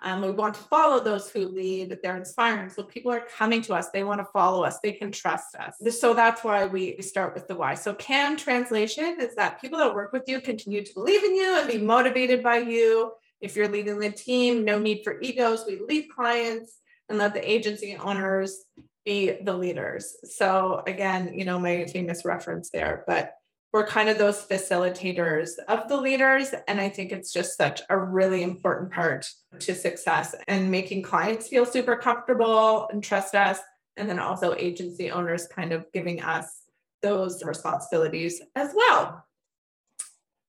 Um, 0.02 0.22
we 0.22 0.32
want 0.32 0.56
to 0.56 0.62
follow 0.62 1.04
those 1.04 1.30
who 1.30 1.50
lead, 1.50 2.00
they're 2.02 2.16
inspiring. 2.16 2.70
So, 2.70 2.82
people 2.82 3.12
are 3.12 3.26
coming 3.38 3.62
to 3.64 3.74
us, 3.74 3.90
they 3.90 4.06
want 4.06 4.22
to 4.22 4.28
follow 4.32 4.64
us, 4.64 4.80
they 4.80 4.94
can 4.94 5.12
trust 5.12 5.54
us. 5.56 5.76
So, 6.00 6.14
that's 6.14 6.46
why 6.46 6.66
we 6.66 7.02
start 7.02 7.34
with 7.34 7.50
the 7.50 7.56
why. 7.56 7.74
So, 7.74 7.94
CAM 7.94 8.38
translation 8.38 9.18
is 9.20 9.36
that 9.36 9.60
people 9.60 9.80
that 9.80 9.94
work 9.94 10.14
with 10.14 10.24
you 10.28 10.40
continue 10.40 10.82
to 10.82 10.94
believe 10.94 11.26
in 11.26 11.36
you 11.36 11.60
and 11.60 11.70
be 11.70 11.78
motivated 11.78 12.42
by 12.42 12.60
you. 12.60 13.12
If 13.42 13.58
you're 13.58 13.68
leading 13.68 14.00
the 14.00 14.12
team, 14.12 14.64
no 14.64 14.80
need 14.80 15.02
for 15.04 15.20
egos. 15.20 15.66
We 15.68 15.82
lead 15.86 16.08
clients 16.08 16.78
and 17.10 17.18
let 17.18 17.34
the 17.34 17.52
agency 17.52 17.98
owners 17.98 18.64
be 19.06 19.38
the 19.44 19.54
leaders. 19.54 20.16
So 20.24 20.84
again, 20.86 21.34
you 21.34 21.46
know, 21.46 21.60
my 21.60 21.86
famous 21.86 22.26
reference 22.26 22.70
there, 22.70 23.04
but 23.08 23.34
we're 23.74 23.88
kind 23.88 24.10
of 24.10 24.18
those 24.18 24.46
facilitators 24.46 25.52
of 25.68 25.88
the 25.88 25.96
leaders. 25.98 26.54
And 26.68 26.82
I 26.82 26.90
think 26.90 27.12
it's 27.12 27.32
just 27.32 27.58
such 27.58 27.82
a 27.90 27.98
really 27.98 28.44
important 28.44 28.92
part 28.92 29.30
to 29.60 29.74
success 29.74 30.36
and 30.48 30.70
making 30.70 31.04
clients 31.04 31.48
feel 31.48 31.66
super 31.66 31.96
comfortable 31.96 32.90
and 32.92 33.04
trust 33.04 33.34
us. 33.34 33.60
And 33.98 34.10
then 34.10 34.20
also 34.20 34.56
agency 34.56 35.12
owners 35.12 35.48
kind 35.48 35.72
of 35.72 35.86
giving 35.94 36.22
us 36.22 36.64
those 37.02 37.44
responsibilities 37.44 38.42
as 38.56 38.72
well. 38.76 39.26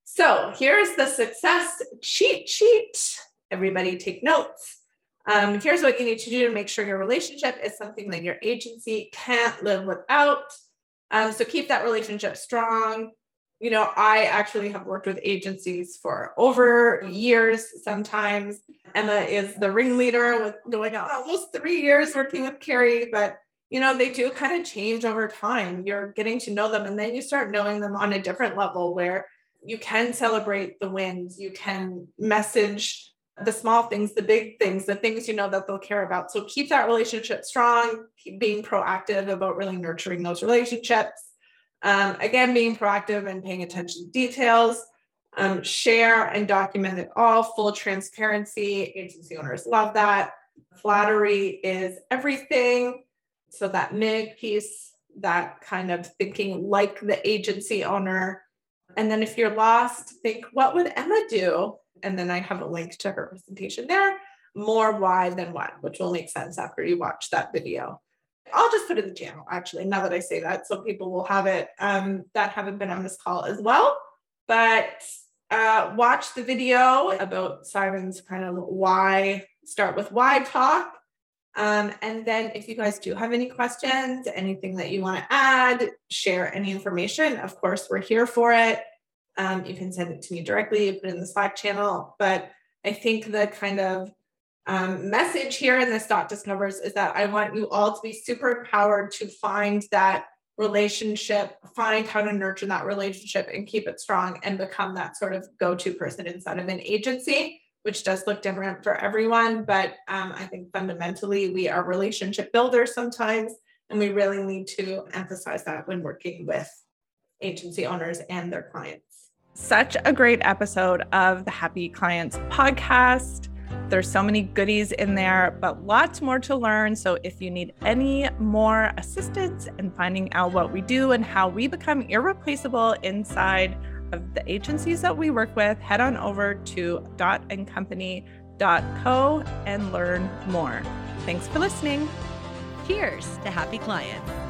So 0.05 0.53
here's 0.57 0.95
the 0.97 1.07
success 1.07 1.83
cheat 2.03 2.49
sheet. 2.49 3.19
Everybody 3.51 3.97
take 3.99 4.23
notes. 4.23 4.82
Um, 5.27 5.61
here's 5.61 5.83
what 5.83 6.01
you 6.01 6.07
need 6.07 6.19
to 6.21 6.31
do 6.31 6.49
to 6.49 6.55
make 6.55 6.69
sure 6.69 6.85
your 6.85 6.99
relationship 6.99 7.57
is 7.63 7.77
something 7.77 8.11
that 8.11 8.23
your 8.23 8.37
agency 8.43 9.11
can't 9.13 9.63
live 9.63 9.85
without. 9.85 10.45
Um, 11.11 11.33
so 11.33 11.45
keep 11.45 11.69
that 11.69 11.85
relationship 11.85 12.37
strong. 12.37 13.13
You 13.61 13.71
know, 13.71 13.89
I 13.95 14.25
actually 14.25 14.71
have 14.71 14.87
worked 14.87 15.07
with 15.07 15.21
agencies 15.23 15.97
for 16.03 16.35
over 16.37 17.07
years 17.09 17.67
sometimes. 17.85 18.61
Emma 18.95 19.21
is 19.21 19.55
the 19.55 19.71
ringleader 19.71 20.43
with 20.43 20.57
going 20.69 20.97
out 20.97 21.13
almost 21.13 21.55
three 21.55 21.81
years 21.81 22.17
working 22.17 22.43
with 22.43 22.59
Carrie, 22.59 23.09
but 23.13 23.37
you 23.71 23.81
know, 23.81 23.97
they 23.97 24.11
do 24.11 24.31
kind 24.31 24.61
of 24.61 24.67
change 24.67 25.05
over 25.05 25.29
time. 25.29 25.85
You're 25.87 26.13
getting 26.13 26.39
to 26.41 26.51
know 26.51 26.71
them 26.71 26.85
and 26.85 26.99
then 26.99 27.15
you 27.15 27.23
start 27.23 27.53
knowing 27.53 27.81
them 27.81 27.95
on 27.95 28.13
a 28.13 28.21
different 28.21 28.57
level 28.57 28.95
where 28.95 29.27
you 29.65 29.79
can 29.79 30.13
celebrate 30.13 30.81
the 30.81 30.91
wins, 30.91 31.39
you 31.41 31.53
can 31.53 32.09
message 32.19 33.12
the 33.45 33.53
small 33.53 33.85
things, 33.85 34.15
the 34.15 34.23
big 34.23 34.59
things, 34.59 34.85
the 34.85 34.95
things 34.95 35.27
you 35.27 35.35
know 35.35 35.49
that 35.49 35.67
they'll 35.67 35.79
care 35.79 36.05
about. 36.05 36.31
So 36.31 36.45
keep 36.45 36.69
that 36.69 36.87
relationship 36.87 37.45
strong, 37.45 38.07
keep 38.19 38.39
being 38.39 38.63
proactive 38.63 39.29
about 39.29 39.57
really 39.57 39.77
nurturing 39.77 40.23
those 40.23 40.43
relationships. 40.43 41.31
Um, 41.83 42.17
again, 42.21 42.55
being 42.55 42.77
proactive 42.77 43.29
and 43.29 43.43
paying 43.43 43.63
attention 43.63 44.05
to 44.05 44.11
details. 44.11 44.85
Um, 45.35 45.63
share 45.63 46.27
and 46.27 46.47
document 46.47 46.99
it 46.99 47.09
all, 47.17 47.43
full 47.43 47.73
transparency. 47.73 48.83
Agency 48.83 49.39
owners 49.39 49.67
love 49.67 49.95
that. 49.95 50.33
Flattery 50.77 51.49
is 51.49 51.99
everything. 52.11 53.03
So 53.49 53.67
that 53.69 53.95
MIG 53.95 54.37
piece, 54.37 54.93
that 55.21 55.63
kind 55.63 55.91
of 55.91 56.07
thinking 56.19 56.69
like 56.69 57.01
the 57.01 57.27
agency 57.29 57.83
owner. 57.83 58.43
And 58.97 59.11
then 59.11 59.23
if 59.23 59.39
you're 59.39 59.55
lost, 59.55 60.15
think, 60.23 60.45
what 60.53 60.75
would 60.75 60.93
Emma 60.97 61.25
do 61.29 61.77
and 62.03 62.19
then 62.19 62.31
I 62.31 62.41
have 62.41 62.61
a 62.61 62.67
link 62.67 62.97
to 62.99 63.13
her 63.13 63.27
presentation 63.27 63.87
there. 63.87 64.19
More 64.55 64.99
why 64.99 65.31
than 65.31 65.53
what, 65.53 65.73
which 65.81 65.99
will 65.99 66.13
make 66.13 66.29
sense 66.29 66.59
after 66.59 66.85
you 66.85 66.99
watch 66.99 67.31
that 67.31 67.53
video. 67.53 68.01
I'll 68.53 68.71
just 68.71 68.87
put 68.87 68.99
it 68.99 69.05
in 69.05 69.11
the 69.11 69.17
channel 69.17 69.47
actually, 69.51 69.87
now 69.87 70.03
that 70.03 70.13
I 70.13 70.19
say 70.21 70.41
that. 70.41 70.67
So 70.67 70.83
people 70.83 71.11
will 71.11 71.25
have 71.25 71.47
it 71.47 71.69
um, 71.79 72.25
that 72.35 72.51
haven't 72.51 72.79
been 72.79 72.91
on 72.91 73.03
this 73.03 73.17
call 73.17 73.45
as 73.45 73.61
well. 73.61 73.99
But 74.47 75.03
uh, 75.51 75.95
watch 75.97 76.35
the 76.35 76.43
video 76.43 77.11
about 77.11 77.67
Simon's 77.67 78.21
kind 78.21 78.45
of 78.45 78.57
why, 78.57 79.47
start 79.65 79.97
with 79.97 80.13
why 80.13 80.41
talk. 80.41 80.95
Um, 81.55 81.93
and 82.01 82.25
then 82.25 82.53
if 82.55 82.67
you 82.69 82.75
guys 82.75 82.99
do 82.99 83.15
have 83.15 83.33
any 83.33 83.47
questions, 83.47 84.27
anything 84.33 84.77
that 84.77 84.91
you 84.91 85.03
want 85.03 85.19
to 85.19 85.27
add, 85.31 85.91
share 86.11 86.55
any 86.55 86.71
information, 86.71 87.37
of 87.37 87.57
course, 87.57 87.89
we're 87.91 88.01
here 88.01 88.27
for 88.27 88.53
it. 88.53 88.83
Um, 89.37 89.65
you 89.65 89.75
can 89.75 89.93
send 89.93 90.13
it 90.13 90.23
to 90.23 90.35
me 90.35 90.43
directly, 90.43 90.93
put 90.93 91.11
it 91.11 91.15
in 91.15 91.21
the 91.21 91.27
Slack 91.27 91.57
channel. 91.57 92.17
But 92.19 92.51
I 92.85 92.93
think 92.93 93.31
the 93.31 93.47
kind 93.47 93.81
of 93.81 94.11
um, 94.67 95.11
message 95.11 95.57
here 95.57 95.79
in 95.81 95.91
this 95.91 96.07
dot 96.07 96.29
discovers 96.29 96.79
is 96.79 96.95
that 96.95 97.17
I 97.17 97.27
want 97.27 97.55
you 97.55 97.69
all 97.69 97.95
to 97.95 98.01
be 98.03 98.13
super 98.13 98.61
empowered 98.61 99.13
to 99.13 99.27
find 99.27 99.85
that 99.91 100.27
relationship, 100.59 101.57
find 101.75 102.07
how 102.07 102.23
to 102.23 102.33
nurture 102.33 102.67
that 102.67 102.85
relationship 102.85 103.49
and 103.53 103.67
keep 103.67 103.89
it 103.89 104.01
strong 104.01 104.39
and 104.43 104.59
become 104.59 104.95
that 104.95 105.17
sort 105.17 105.35
of 105.35 105.49
go 105.59 105.75
to 105.75 105.95
person 105.95 106.27
inside 106.27 106.59
of 106.59 106.69
an 106.69 106.81
agency, 106.81 107.62
which 107.83 108.05
does 108.05 108.27
look 108.27 108.43
different 108.43 108.83
for 108.83 108.95
everyone. 108.95 109.65
But 109.65 109.95
um, 110.09 110.33
I 110.37 110.47
think 110.47 110.73
fundamentally, 110.73 111.53
we 111.53 111.69
are 111.69 111.85
relationship 111.85 112.53
builders 112.53 112.95
sometimes, 112.95 113.53
and 113.91 113.99
we 113.99 114.11
really 114.11 114.43
need 114.43 114.67
to 114.79 115.05
emphasize 115.13 115.65
that 115.65 115.87
when 115.89 116.03
working 116.03 116.47
with 116.47 116.71
agency 117.41 117.87
owners 117.87 118.21
and 118.31 118.53
their 118.53 118.69
clients 118.71 119.13
such 119.55 119.97
a 120.05 120.13
great 120.13 120.41
episode 120.43 121.03
of 121.13 121.45
the 121.45 121.51
Happy 121.51 121.89
Clients 121.89 122.39
podcast. 122.49 123.49
There's 123.89 124.11
so 124.11 124.23
many 124.23 124.43
goodies 124.43 124.93
in 124.93 125.15
there, 125.15 125.57
but 125.61 125.85
lots 125.85 126.23
more 126.23 126.39
to 126.41 126.57
learn. 126.57 126.97
So, 126.97 127.19
if 127.23 127.43
you 127.43 127.51
need 127.51 127.75
any 127.83 128.29
more 128.39 128.93
assistance 128.97 129.69
in 129.79 129.91
finding 129.91 130.33
out 130.33 130.53
what 130.53 130.73
we 130.73 130.81
do 130.81 131.13
and 131.13 131.25
how 131.25 131.49
we 131.49 131.67
become 131.67 132.03
irreplaceable 132.03 132.93
inside 133.03 133.77
of 134.13 134.35
the 134.35 134.43
agencies 134.51 135.03
that 135.03 135.17
we 135.17 135.31
work 135.31 135.55
with, 135.57 135.79
head 135.81 136.01
on 136.01 136.17
over 136.17 136.55
to 136.55 137.07
dotandcompany.co 137.17 139.45
and 139.67 139.93
learn 139.93 140.31
more. 140.49 140.83
Thanks 141.25 141.49
for 141.49 141.59
listening. 141.59 142.09
Cheers 142.87 143.27
to 143.45 143.51
happy 143.51 143.79
clients. 143.79 144.42